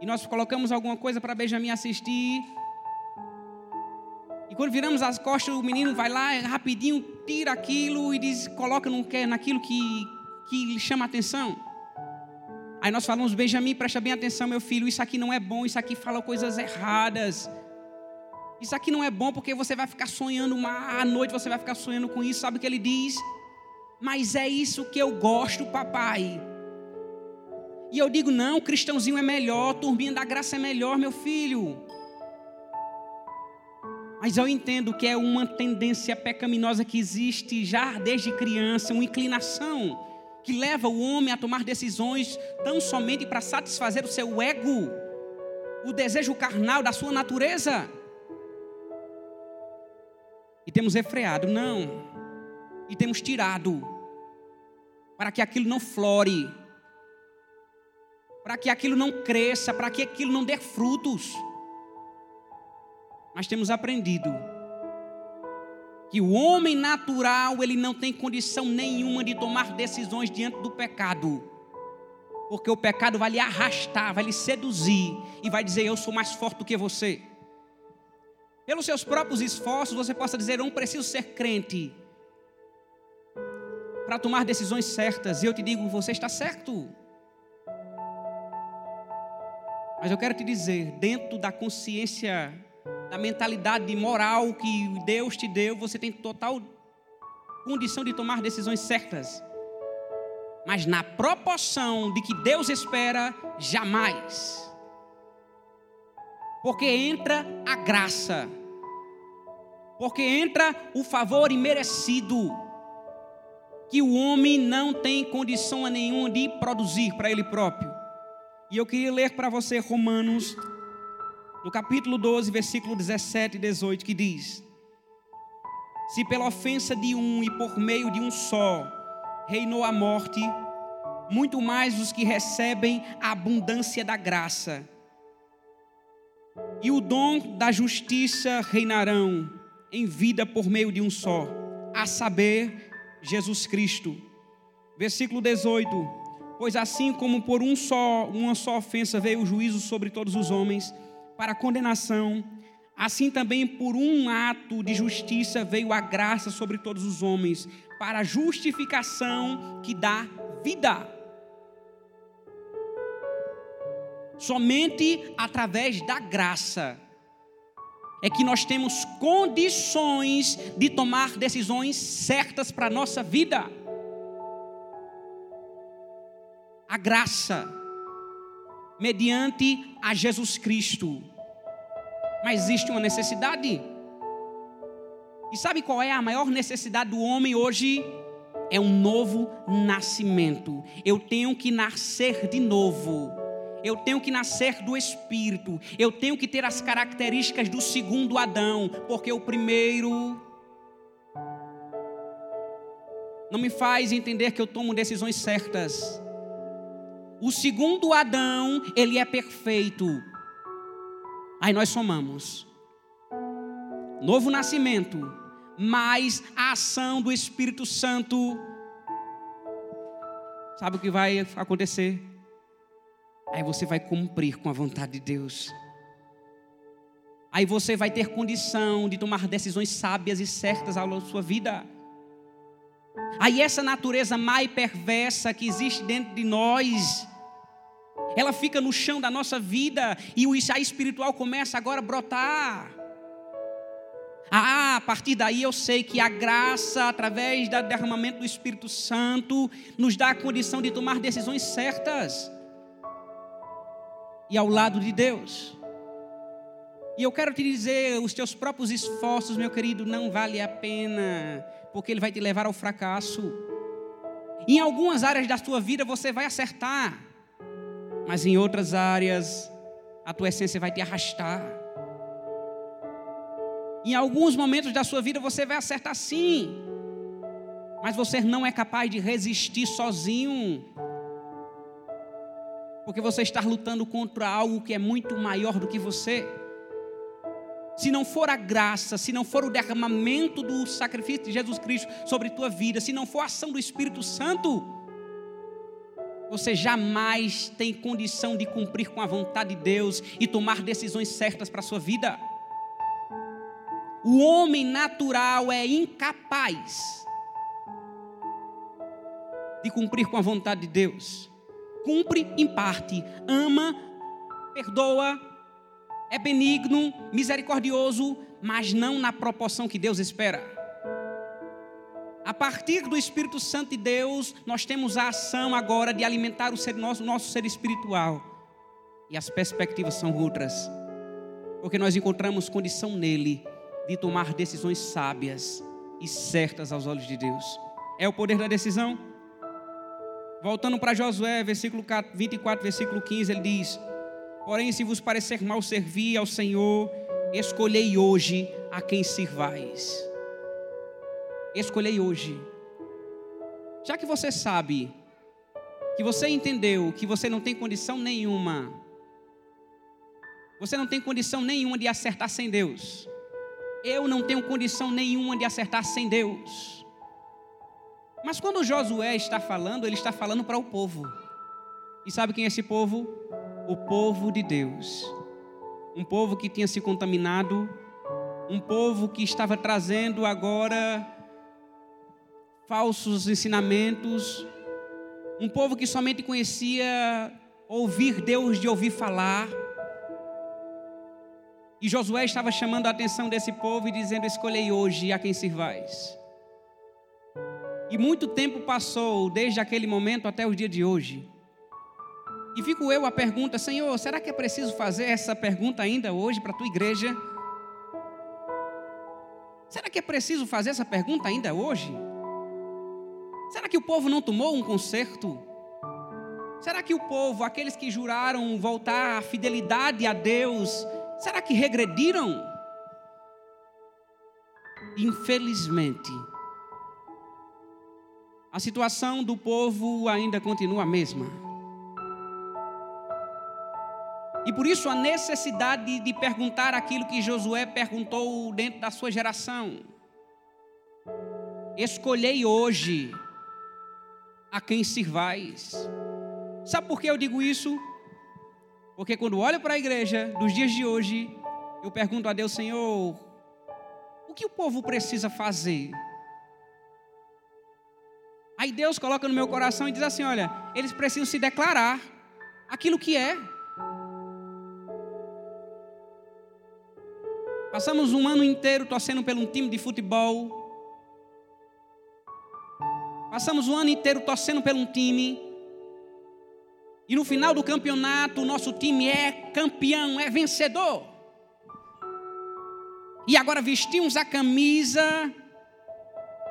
E 0.00 0.06
nós 0.06 0.26
colocamos 0.26 0.72
alguma 0.72 0.96
coisa 0.96 1.20
para 1.20 1.34
Benjamin 1.34 1.70
assistir. 1.70 2.40
Quando 4.56 4.72
viramos 4.72 5.02
as 5.02 5.18
costas, 5.18 5.54
o 5.54 5.62
menino 5.62 5.94
vai 5.94 6.08
lá, 6.08 6.32
rapidinho, 6.40 7.04
tira 7.26 7.52
aquilo 7.52 8.14
e 8.14 8.18
diz, 8.18 8.48
coloca 8.48 8.88
naquilo 9.26 9.60
que, 9.60 10.08
que 10.48 10.64
lhe 10.64 10.80
chama 10.80 11.04
a 11.04 11.06
atenção. 11.06 11.56
Aí 12.80 12.90
nós 12.90 13.04
falamos, 13.04 13.34
Benjamin, 13.34 13.74
presta 13.74 14.00
bem 14.00 14.12
atenção, 14.12 14.48
meu 14.48 14.60
filho, 14.60 14.88
isso 14.88 15.02
aqui 15.02 15.18
não 15.18 15.32
é 15.32 15.38
bom, 15.38 15.66
isso 15.66 15.78
aqui 15.78 15.94
fala 15.94 16.22
coisas 16.22 16.56
erradas. 16.56 17.50
Isso 18.60 18.74
aqui 18.74 18.90
não 18.90 19.04
é 19.04 19.10
bom 19.10 19.32
porque 19.32 19.54
você 19.54 19.76
vai 19.76 19.86
ficar 19.86 20.06
sonhando 20.06 20.54
uma 20.54 21.00
à 21.00 21.04
noite, 21.04 21.32
você 21.32 21.48
vai 21.48 21.58
ficar 21.58 21.74
sonhando 21.74 22.08
com 22.08 22.22
isso. 22.22 22.40
Sabe 22.40 22.56
o 22.56 22.60
que 22.60 22.66
ele 22.66 22.78
diz? 22.78 23.14
Mas 24.00 24.34
é 24.34 24.48
isso 24.48 24.84
que 24.86 24.98
eu 24.98 25.16
gosto, 25.16 25.66
papai. 25.66 26.40
E 27.92 27.98
eu 27.98 28.08
digo: 28.08 28.30
não, 28.30 28.60
cristãozinho 28.60 29.18
é 29.18 29.22
melhor, 29.22 29.74
turminha 29.74 30.12
da 30.12 30.24
graça 30.24 30.56
é 30.56 30.58
melhor, 30.58 30.96
meu 30.96 31.12
filho. 31.12 31.78
Mas 34.26 34.36
eu 34.36 34.48
entendo 34.48 34.92
que 34.92 35.06
é 35.06 35.16
uma 35.16 35.46
tendência 35.46 36.16
pecaminosa 36.16 36.84
que 36.84 36.98
existe 36.98 37.64
já 37.64 37.92
desde 37.92 38.32
criança, 38.32 38.92
uma 38.92 39.04
inclinação 39.04 40.04
que 40.42 40.58
leva 40.58 40.88
o 40.88 41.00
homem 41.00 41.32
a 41.32 41.36
tomar 41.36 41.62
decisões 41.62 42.36
tão 42.64 42.80
somente 42.80 43.24
para 43.24 43.40
satisfazer 43.40 44.04
o 44.04 44.08
seu 44.08 44.42
ego, 44.42 44.90
o 45.84 45.92
desejo 45.92 46.34
carnal 46.34 46.82
da 46.82 46.90
sua 46.90 47.12
natureza. 47.12 47.88
E 50.66 50.72
temos 50.72 50.94
refreado, 50.94 51.46
não. 51.46 51.88
E 52.88 52.96
temos 52.96 53.22
tirado, 53.22 53.80
para 55.16 55.30
que 55.30 55.40
aquilo 55.40 55.68
não 55.68 55.78
flore, 55.78 56.52
para 58.42 58.56
que 58.56 58.68
aquilo 58.68 58.96
não 58.96 59.22
cresça, 59.22 59.72
para 59.72 59.88
que 59.88 60.02
aquilo 60.02 60.32
não 60.32 60.42
dê 60.42 60.56
frutos. 60.56 61.32
Mas 63.36 63.46
temos 63.46 63.68
aprendido 63.68 64.34
que 66.10 66.22
o 66.22 66.32
homem 66.32 66.74
natural 66.74 67.62
ele 67.62 67.76
não 67.76 67.92
tem 67.92 68.10
condição 68.10 68.64
nenhuma 68.64 69.22
de 69.22 69.34
tomar 69.34 69.72
decisões 69.72 70.30
diante 70.30 70.58
do 70.62 70.70
pecado. 70.70 71.42
Porque 72.48 72.70
o 72.70 72.76
pecado 72.78 73.18
vai 73.18 73.28
lhe 73.28 73.38
arrastar, 73.38 74.14
vai 74.14 74.24
lhe 74.24 74.32
seduzir 74.32 75.14
e 75.42 75.50
vai 75.50 75.62
dizer 75.62 75.84
eu 75.84 75.98
sou 75.98 76.14
mais 76.14 76.32
forte 76.32 76.60
do 76.60 76.64
que 76.64 76.78
você. 76.78 77.20
Pelos 78.64 78.86
seus 78.86 79.04
próprios 79.04 79.42
esforços, 79.42 79.94
você 79.94 80.14
possa 80.14 80.38
dizer 80.38 80.58
eu 80.58 80.64
não 80.64 80.70
preciso 80.70 81.02
ser 81.02 81.34
crente 81.34 81.94
para 84.06 84.18
tomar 84.18 84.46
decisões 84.46 84.86
certas. 84.86 85.42
E 85.42 85.46
eu 85.46 85.52
te 85.52 85.62
digo, 85.62 85.86
você 85.90 86.10
está 86.10 86.30
certo. 86.30 86.88
Mas 90.00 90.10
eu 90.10 90.16
quero 90.16 90.32
te 90.32 90.42
dizer, 90.42 90.92
dentro 90.92 91.36
da 91.36 91.52
consciência 91.52 92.64
da 93.10 93.18
mentalidade 93.18 93.94
moral 93.94 94.52
que 94.54 94.88
Deus 95.04 95.36
te 95.36 95.46
deu, 95.46 95.76
você 95.76 95.98
tem 95.98 96.10
total 96.10 96.60
condição 97.64 98.04
de 98.04 98.12
tomar 98.12 98.40
decisões 98.40 98.80
certas. 98.80 99.42
Mas 100.66 100.86
na 100.86 101.02
proporção 101.02 102.12
de 102.12 102.22
que 102.22 102.34
Deus 102.42 102.68
espera, 102.68 103.34
jamais. 103.58 104.70
Porque 106.62 106.84
entra 106.84 107.46
a 107.66 107.76
graça. 107.76 108.48
Porque 109.98 110.22
entra 110.22 110.74
o 110.94 111.04
favor 111.04 111.52
imerecido 111.52 112.50
que 113.88 114.02
o 114.02 114.14
homem 114.14 114.58
não 114.58 114.92
tem 114.92 115.24
condição 115.24 115.88
nenhuma 115.88 116.28
de 116.28 116.48
produzir 116.58 117.14
para 117.14 117.30
ele 117.30 117.44
próprio. 117.44 117.88
E 118.70 118.76
eu 118.76 118.84
queria 118.84 119.12
ler 119.12 119.30
para 119.36 119.48
você 119.48 119.78
Romanos 119.78 120.56
no 121.66 121.72
capítulo 121.72 122.16
12, 122.16 122.48
versículo 122.52 122.94
17 122.94 123.56
e 123.56 123.58
18, 123.58 124.04
que 124.04 124.14
diz: 124.14 124.62
Se 126.14 126.24
pela 126.24 126.46
ofensa 126.46 126.94
de 126.94 127.12
um 127.12 127.42
e 127.42 127.50
por 127.58 127.76
meio 127.76 128.08
de 128.08 128.20
um 128.20 128.30
só 128.30 128.88
reinou 129.48 129.82
a 129.82 129.90
morte, 129.90 130.40
muito 131.28 131.60
mais 131.60 131.98
os 131.98 132.12
que 132.12 132.24
recebem 132.24 133.02
a 133.20 133.32
abundância 133.32 134.04
da 134.04 134.16
graça 134.16 134.88
e 136.80 136.92
o 136.92 137.00
dom 137.00 137.56
da 137.56 137.72
justiça 137.72 138.60
reinarão 138.60 139.52
em 139.90 140.06
vida 140.06 140.46
por 140.46 140.66
meio 140.66 140.92
de 140.92 141.02
um 141.02 141.10
só, 141.10 141.48
a 141.92 142.06
saber, 142.06 142.92
Jesus 143.20 143.66
Cristo. 143.66 144.16
Versículo 144.96 145.40
18: 145.40 145.88
Pois 146.60 146.76
assim 146.76 147.12
como 147.12 147.42
por 147.42 147.60
um 147.60 147.74
só, 147.74 148.30
uma 148.32 148.54
só 148.54 148.78
ofensa 148.78 149.18
veio 149.18 149.42
o 149.42 149.46
juízo 149.46 149.80
sobre 149.80 150.10
todos 150.10 150.36
os 150.36 150.52
homens, 150.52 150.94
para 151.36 151.54
condenação, 151.54 152.44
assim 152.96 153.30
também 153.30 153.66
por 153.66 153.94
um 153.94 154.28
ato 154.28 154.82
de 154.82 154.94
justiça 154.94 155.64
veio 155.64 155.92
a 155.92 156.00
graça 156.00 156.50
sobre 156.50 156.78
todos 156.78 157.04
os 157.04 157.22
homens, 157.22 157.68
para 157.98 158.24
justificação 158.24 159.80
que 159.82 159.94
dá 159.94 160.26
vida. 160.62 161.14
Somente 164.38 165.32
através 165.36 166.04
da 166.06 166.18
graça 166.18 167.00
é 168.22 168.30
que 168.30 168.44
nós 168.44 168.64
temos 168.64 169.04
condições 169.18 170.58
de 170.76 170.90
tomar 170.90 171.36
decisões 171.36 171.96
certas 171.96 172.70
para 172.70 172.86
a 172.86 172.90
nossa 172.90 173.22
vida. 173.22 173.64
A 176.88 176.96
graça 176.96 177.85
mediante 178.98 179.96
a 180.02 180.14
Jesus 180.14 180.58
Cristo. 180.58 181.22
Mas 182.44 182.64
existe 182.64 182.90
uma 182.90 183.00
necessidade. 183.00 183.80
E 185.52 185.56
sabe 185.56 185.82
qual 185.82 186.02
é 186.02 186.10
a 186.10 186.22
maior 186.22 186.46
necessidade 186.46 187.10
do 187.10 187.20
homem 187.20 187.54
hoje? 187.54 188.04
É 188.70 188.80
um 188.80 189.00
novo 189.00 189.48
nascimento. 189.68 190.82
Eu 191.04 191.18
tenho 191.18 191.54
que 191.54 191.70
nascer 191.70 192.48
de 192.48 192.58
novo. 192.58 193.30
Eu 193.84 193.96
tenho 193.96 194.20
que 194.20 194.30
nascer 194.30 194.82
do 194.82 194.96
Espírito. 194.96 195.80
Eu 195.98 196.10
tenho 196.10 196.36
que 196.36 196.48
ter 196.48 196.64
as 196.64 196.80
características 196.80 197.68
do 197.68 197.80
segundo 197.80 198.38
Adão. 198.38 198.90
Porque 199.06 199.32
o 199.32 199.40
primeiro 199.40 200.40
não 203.50 203.60
me 203.60 203.70
faz 203.70 204.10
entender 204.10 204.50
que 204.50 204.60
eu 204.60 204.66
tomo 204.66 204.92
decisões 204.92 205.36
certas. 205.36 206.20
O 207.40 207.52
segundo 207.52 208.12
Adão, 208.12 208.82
ele 208.96 209.18
é 209.18 209.24
perfeito. 209.24 210.06
Aí 211.60 211.72
nós 211.72 211.88
somamos. 211.88 212.66
Novo 214.22 214.50
nascimento, 214.50 215.30
mais 215.78 216.42
a 216.56 216.72
ação 216.72 217.20
do 217.20 217.30
Espírito 217.30 217.84
Santo. 217.84 218.58
Sabe 220.78 220.96
o 220.96 221.00
que 221.00 221.10
vai 221.10 221.46
acontecer? 221.56 222.22
Aí 223.52 223.62
você 223.62 223.84
vai 223.84 224.00
cumprir 224.00 224.58
com 224.58 224.68
a 224.68 224.72
vontade 224.72 225.12
de 225.12 225.20
Deus. 225.20 225.70
Aí 227.52 227.64
você 227.64 227.96
vai 227.96 228.10
ter 228.10 228.28
condição 228.28 229.08
de 229.08 229.18
tomar 229.18 229.46
decisões 229.46 229.88
sábias 229.88 230.40
e 230.40 230.46
certas 230.46 230.96
ao 230.96 231.06
longo 231.06 231.22
da 231.22 231.30
sua 231.30 231.42
vida. 231.42 231.95
Aí 233.38 233.60
essa 233.60 233.82
natureza 233.82 234.36
má 234.36 234.62
e 234.62 234.68
perversa 234.68 235.52
que 235.52 235.68
existe 235.68 236.02
dentro 236.02 236.34
de 236.34 236.44
nós, 236.44 237.26
ela 238.36 238.52
fica 238.52 238.80
no 238.80 238.92
chão 238.92 239.20
da 239.20 239.30
nossa 239.30 239.58
vida 239.58 240.16
e 240.36 240.46
o 240.46 240.52
a 240.52 240.78
espiritual 240.78 241.32
começa 241.32 241.78
agora 241.78 242.00
a 242.00 242.02
brotar. 242.02 242.96
Ah, 244.50 244.96
a 244.96 245.00
partir 245.00 245.34
daí 245.34 245.62
eu 245.62 245.72
sei 245.72 246.04
que 246.04 246.20
a 246.20 246.28
graça, 246.28 247.08
através 247.08 247.68
do 247.68 247.82
derramamento 247.82 248.38
do 248.38 248.44
Espírito 248.44 248.88
Santo, 248.88 249.70
nos 249.98 250.16
dá 250.16 250.30
a 250.30 250.34
condição 250.34 250.80
de 250.80 250.90
tomar 250.90 251.18
decisões 251.18 251.62
certas. 251.62 252.50
E 254.48 254.56
ao 254.56 254.68
lado 254.68 255.00
de 255.00 255.10
Deus. 255.10 255.76
E 257.18 257.22
eu 257.22 257.32
quero 257.32 257.52
te 257.52 257.62
dizer, 257.62 258.20
os 258.20 258.34
teus 258.34 258.54
próprios 258.54 258.90
esforços, 258.90 259.56
meu 259.56 259.70
querido, 259.70 260.04
não 260.04 260.30
vale 260.30 260.60
a 260.60 260.68
pena, 260.68 261.64
porque 261.92 262.12
ele 262.12 262.20
vai 262.20 262.32
te 262.32 262.40
levar 262.40 262.66
ao 262.66 262.72
fracasso. 262.72 263.52
Em 264.68 264.78
algumas 264.78 265.22
áreas 265.22 265.46
da 265.46 265.58
tua 265.58 265.80
vida 265.80 266.04
você 266.04 266.32
vai 266.32 266.44
acertar, 266.44 267.18
mas 268.26 268.44
em 268.44 268.56
outras 268.58 268.94
áreas 268.94 269.70
a 270.24 270.34
tua 270.34 270.48
essência 270.48 270.80
vai 270.80 270.90
te 270.90 271.00
arrastar. 271.00 271.62
Em 274.04 274.14
alguns 274.14 274.54
momentos 274.56 274.92
da 274.92 275.04
sua 275.04 275.20
vida 275.20 275.40
você 275.40 275.64
vai 275.64 275.76
acertar 275.76 276.14
sim, 276.14 276.74
mas 278.02 278.14
você 278.16 278.40
não 278.40 278.66
é 278.66 278.72
capaz 278.72 279.10
de 279.10 279.18
resistir 279.18 279.86
sozinho 279.86 280.84
porque 283.06 283.20
você 283.20 283.42
está 283.42 283.60
lutando 283.60 284.04
contra 284.04 284.48
algo 284.48 284.80
que 284.80 284.92
é 284.92 284.98
muito 284.98 285.38
maior 285.38 285.78
do 285.78 285.86
que 285.86 285.96
você. 285.96 286.44
Se 287.96 288.10
não 288.10 288.24
for 288.24 288.50
a 288.50 288.56
graça, 288.56 289.16
se 289.16 289.32
não 289.32 289.44
for 289.44 289.64
o 289.64 289.70
derramamento 289.70 290.62
do 290.62 290.86
sacrifício 290.86 291.44
de 291.44 291.52
Jesus 291.52 291.78
Cristo 291.78 292.12
sobre 292.26 292.50
tua 292.50 292.68
vida, 292.68 293.00
se 293.00 293.12
não 293.12 293.26
for 293.26 293.40
a 293.40 293.44
ação 293.46 293.72
do 293.72 293.78
Espírito 293.78 294.22
Santo, 294.22 294.84
você 296.50 296.74
jamais 296.74 297.72
tem 297.76 297.94
condição 297.94 298.56
de 298.56 298.66
cumprir 298.66 299.08
com 299.10 299.20
a 299.20 299.26
vontade 299.26 299.74
de 299.74 299.82
Deus 299.82 300.22
e 300.38 300.46
tomar 300.46 300.82
decisões 300.82 301.28
certas 301.28 301.70
para 301.70 301.80
a 301.80 301.82
sua 301.82 301.98
vida. 301.98 302.38
O 304.24 304.38
homem 304.38 304.84
natural 304.84 305.72
é 305.72 305.86
incapaz 305.86 307.24
de 309.82 309.90
cumprir 309.90 310.26
com 310.26 310.36
a 310.36 310.42
vontade 310.42 310.82
de 310.82 310.88
Deus 310.88 311.50
cumpre 312.06 312.46
em 312.56 312.68
parte, 312.68 313.22
ama, 313.48 313.92
perdoa, 314.72 315.36
é 316.30 316.38
benigno, 316.38 317.12
misericordioso, 317.32 318.36
mas 318.60 318.92
não 318.92 319.18
na 319.18 319.32
proporção 319.32 319.88
que 319.88 319.98
Deus 319.98 320.18
espera. 320.18 320.76
A 322.44 322.54
partir 322.54 323.02
do 323.02 323.16
Espírito 323.16 323.58
Santo 323.58 323.90
de 323.90 323.96
Deus, 323.96 324.54
nós 324.64 324.84
temos 324.84 325.16
a 325.16 325.28
ação 325.28 325.74
agora 325.74 326.14
de 326.14 326.22
alimentar 326.22 326.72
o 326.72 326.76
ser 326.76 326.94
nosso, 326.94 327.22
o 327.22 327.26
nosso 327.26 327.50
ser 327.50 327.64
espiritual. 327.64 328.40
E 329.28 329.36
as 329.36 329.50
perspectivas 329.50 330.14
são 330.14 330.32
outras. 330.32 330.88
Porque 331.82 331.98
nós 331.98 332.14
encontramos 332.14 332.68
condição 332.68 333.16
nele 333.16 333.64
de 334.06 334.16
tomar 334.16 334.54
decisões 334.54 334.98
sábias 334.98 335.82
e 336.20 336.28
certas 336.28 336.92
aos 336.92 337.06
olhos 337.06 337.26
de 337.26 337.36
Deus. 337.36 337.64
É 338.18 338.28
o 338.28 338.32
poder 338.32 338.56
da 338.56 338.68
decisão? 338.68 339.18
Voltando 340.62 340.98
para 340.98 341.14
Josué, 341.14 341.62
versículo 341.64 342.04
24, 342.32 342.82
versículo 342.82 343.20
15, 343.20 343.52
ele 343.52 343.60
diz: 343.60 344.00
Porém, 344.66 344.90
se 344.90 345.04
vos 345.04 345.20
parecer 345.20 345.62
mal 345.62 345.80
servir 345.80 346.36
ao 346.36 346.44
Senhor, 346.44 347.08
escolhei 347.52 348.18
hoje 348.18 348.68
a 348.90 349.00
quem 349.00 349.22
sirvais. 349.22 350.28
Escolhei 351.72 352.18
hoje. 352.18 352.60
Já 354.04 354.18
que 354.18 354.26
você 354.26 354.50
sabe, 354.50 355.14
que 356.16 356.24
você 356.24 356.48
entendeu 356.48 357.12
que 357.12 357.24
você 357.24 357.48
não 357.48 357.60
tem 357.60 357.76
condição 357.76 358.18
nenhuma, 358.18 358.92
você 360.80 360.96
não 360.96 361.06
tem 361.06 361.20
condição 361.20 361.60
nenhuma 361.60 361.96
de 361.96 362.08
acertar 362.08 362.48
sem 362.48 362.68
Deus. 362.68 363.28
Eu 364.02 364.26
não 364.26 364.42
tenho 364.42 364.64
condição 364.64 365.12
nenhuma 365.12 365.56
de 365.56 365.64
acertar 365.64 366.04
sem 366.04 366.28
Deus. 366.28 367.06
Mas 368.44 368.58
quando 368.58 368.82
Josué 368.82 369.36
está 369.36 369.60
falando, 369.60 370.06
ele 370.06 370.16
está 370.16 370.32
falando 370.32 370.64
para 370.64 370.76
o 370.76 370.82
povo. 370.82 371.22
E 372.26 372.32
sabe 372.32 372.52
quem 372.52 372.64
é 372.64 372.66
esse 372.66 372.82
povo? 372.82 373.28
O 373.88 373.96
povo 373.96 374.50
de 374.50 374.62
Deus. 374.62 375.24
Um 376.16 376.24
povo 376.24 376.56
que 376.56 376.68
tinha 376.68 376.88
se 376.88 377.00
contaminado, 377.00 377.88
um 378.68 378.80
povo 378.80 379.28
que 379.28 379.42
estava 379.42 379.76
trazendo 379.76 380.44
agora 380.44 381.26
falsos 382.88 383.48
ensinamentos, 383.48 384.66
um 385.60 385.68
povo 385.68 385.96
que 385.96 386.06
somente 386.06 386.42
conhecia 386.42 387.52
ouvir 387.88 388.40
Deus 388.40 388.80
de 388.80 388.88
ouvir 388.88 389.10
falar. 389.10 389.68
E 392.00 392.08
Josué 392.08 392.44
estava 392.44 392.70
chamando 392.70 393.06
a 393.06 393.10
atenção 393.10 393.48
desse 393.48 393.72
povo 393.72 394.08
e 394.08 394.12
dizendo: 394.12 394.46
Escolhei 394.46 394.90
hoje 394.90 395.32
a 395.32 395.38
quem 395.38 395.52
sirvais. 395.52 396.36
E 398.10 398.18
muito 398.18 398.48
tempo 398.48 398.80
passou 398.80 399.50
desde 399.50 399.80
aquele 399.80 400.06
momento 400.06 400.46
até 400.46 400.66
o 400.66 400.74
dia 400.74 400.88
de 400.88 401.04
hoje. 401.04 401.48
E 402.76 402.82
fico 402.82 403.10
eu 403.10 403.24
a 403.24 403.30
pergunta, 403.30 403.78
Senhor, 403.78 404.18
será 404.18 404.38
que 404.38 404.50
é 404.50 404.52
preciso 404.52 404.94
fazer 404.96 405.24
essa 405.24 405.56
pergunta 405.56 406.02
ainda 406.02 406.34
hoje 406.34 406.60
para 406.60 406.72
a 406.72 406.76
tua 406.76 406.86
igreja? 406.86 407.34
Será 409.88 410.10
que 410.10 410.18
é 410.18 410.22
preciso 410.22 410.66
fazer 410.66 410.90
essa 410.90 411.04
pergunta 411.04 411.48
ainda 411.48 411.72
hoje? 411.72 412.14
Será 413.70 413.88
que 413.88 413.96
o 413.96 414.02
povo 414.02 414.28
não 414.28 414.42
tomou 414.42 414.74
um 414.74 414.82
concerto? 414.82 415.58
Será 416.82 417.02
que 417.02 417.14
o 417.14 417.20
povo, 417.20 417.64
aqueles 417.64 417.96
que 417.96 418.10
juraram 418.10 418.78
voltar 418.78 419.38
à 419.38 419.42
fidelidade 419.42 420.26
a 420.26 420.34
Deus, 420.34 421.06
será 421.38 421.62
que 421.62 421.72
regrediram? 421.72 422.62
Infelizmente, 425.16 426.30
a 428.70 428.78
situação 428.78 429.42
do 429.42 429.56
povo 429.56 430.28
ainda 430.28 430.60
continua 430.60 431.04
a 431.04 431.06
mesma. 431.06 431.65
E 434.66 434.72
por 434.72 434.86
isso 434.86 435.08
a 435.08 435.14
necessidade 435.14 436.20
de 436.20 436.34
perguntar 436.34 436.92
aquilo 436.92 437.26
que 437.26 437.40
Josué 437.40 437.86
perguntou 437.86 438.72
dentro 438.74 439.00
da 439.00 439.10
sua 439.10 439.30
geração. 439.30 440.00
Escolhei 441.96 442.66
hoje 442.66 443.32
a 444.70 444.80
quem 444.80 445.04
sirvais. 445.04 445.94
Sabe 446.84 447.06
por 447.06 447.20
que 447.20 447.28
eu 447.28 447.38
digo 447.38 447.62
isso? 447.62 447.96
Porque 449.16 449.36
quando 449.36 449.58
olho 449.58 449.80
para 449.80 449.94
a 449.94 449.98
igreja 449.98 450.52
dos 450.58 450.74
dias 450.74 450.90
de 450.90 451.06
hoje, 451.06 451.48
eu 452.02 452.10
pergunto 452.10 452.48
a 452.48 452.52
Deus, 452.52 452.72
Senhor, 452.72 453.34
o 454.48 454.54
que 454.54 454.66
o 454.66 454.70
povo 454.70 455.02
precisa 455.02 455.48
fazer 455.48 456.10
Aí 458.78 458.92
Deus 458.92 459.18
coloca 459.18 459.48
no 459.48 459.54
meu 459.54 459.66
coração 459.66 460.08
e 460.08 460.12
diz 460.12 460.22
assim: 460.22 460.42
olha, 460.42 460.70
eles 460.94 461.12
precisam 461.12 461.46
se 461.46 461.58
declarar 461.58 462.20
aquilo 462.88 463.18
que 463.18 463.36
é. 463.36 463.56
Passamos 467.96 468.34
um 468.34 468.46
ano 468.46 468.62
inteiro 468.62 469.06
torcendo 469.06 469.42
pelo 469.42 469.62
um 469.62 469.66
time 469.66 469.88
de 469.88 469.96
futebol. 469.96 470.68
Passamos 473.50 473.88
um 473.88 473.96
ano 473.96 474.10
inteiro 474.10 474.42
torcendo 474.42 474.82
pelo 474.82 474.98
um 474.98 475.06
time. 475.06 475.58
E 477.26 477.34
no 477.34 477.42
final 477.42 477.72
do 477.72 477.82
campeonato, 477.82 478.60
o 478.60 478.66
nosso 478.66 478.92
time 478.92 479.30
é 479.30 479.70
campeão, 479.72 480.38
é 480.38 480.50
vencedor. 480.50 481.22
E 483.48 483.56
agora 483.56 483.80
vestimos 483.80 484.36
a 484.36 484.44
camisa 484.44 485.50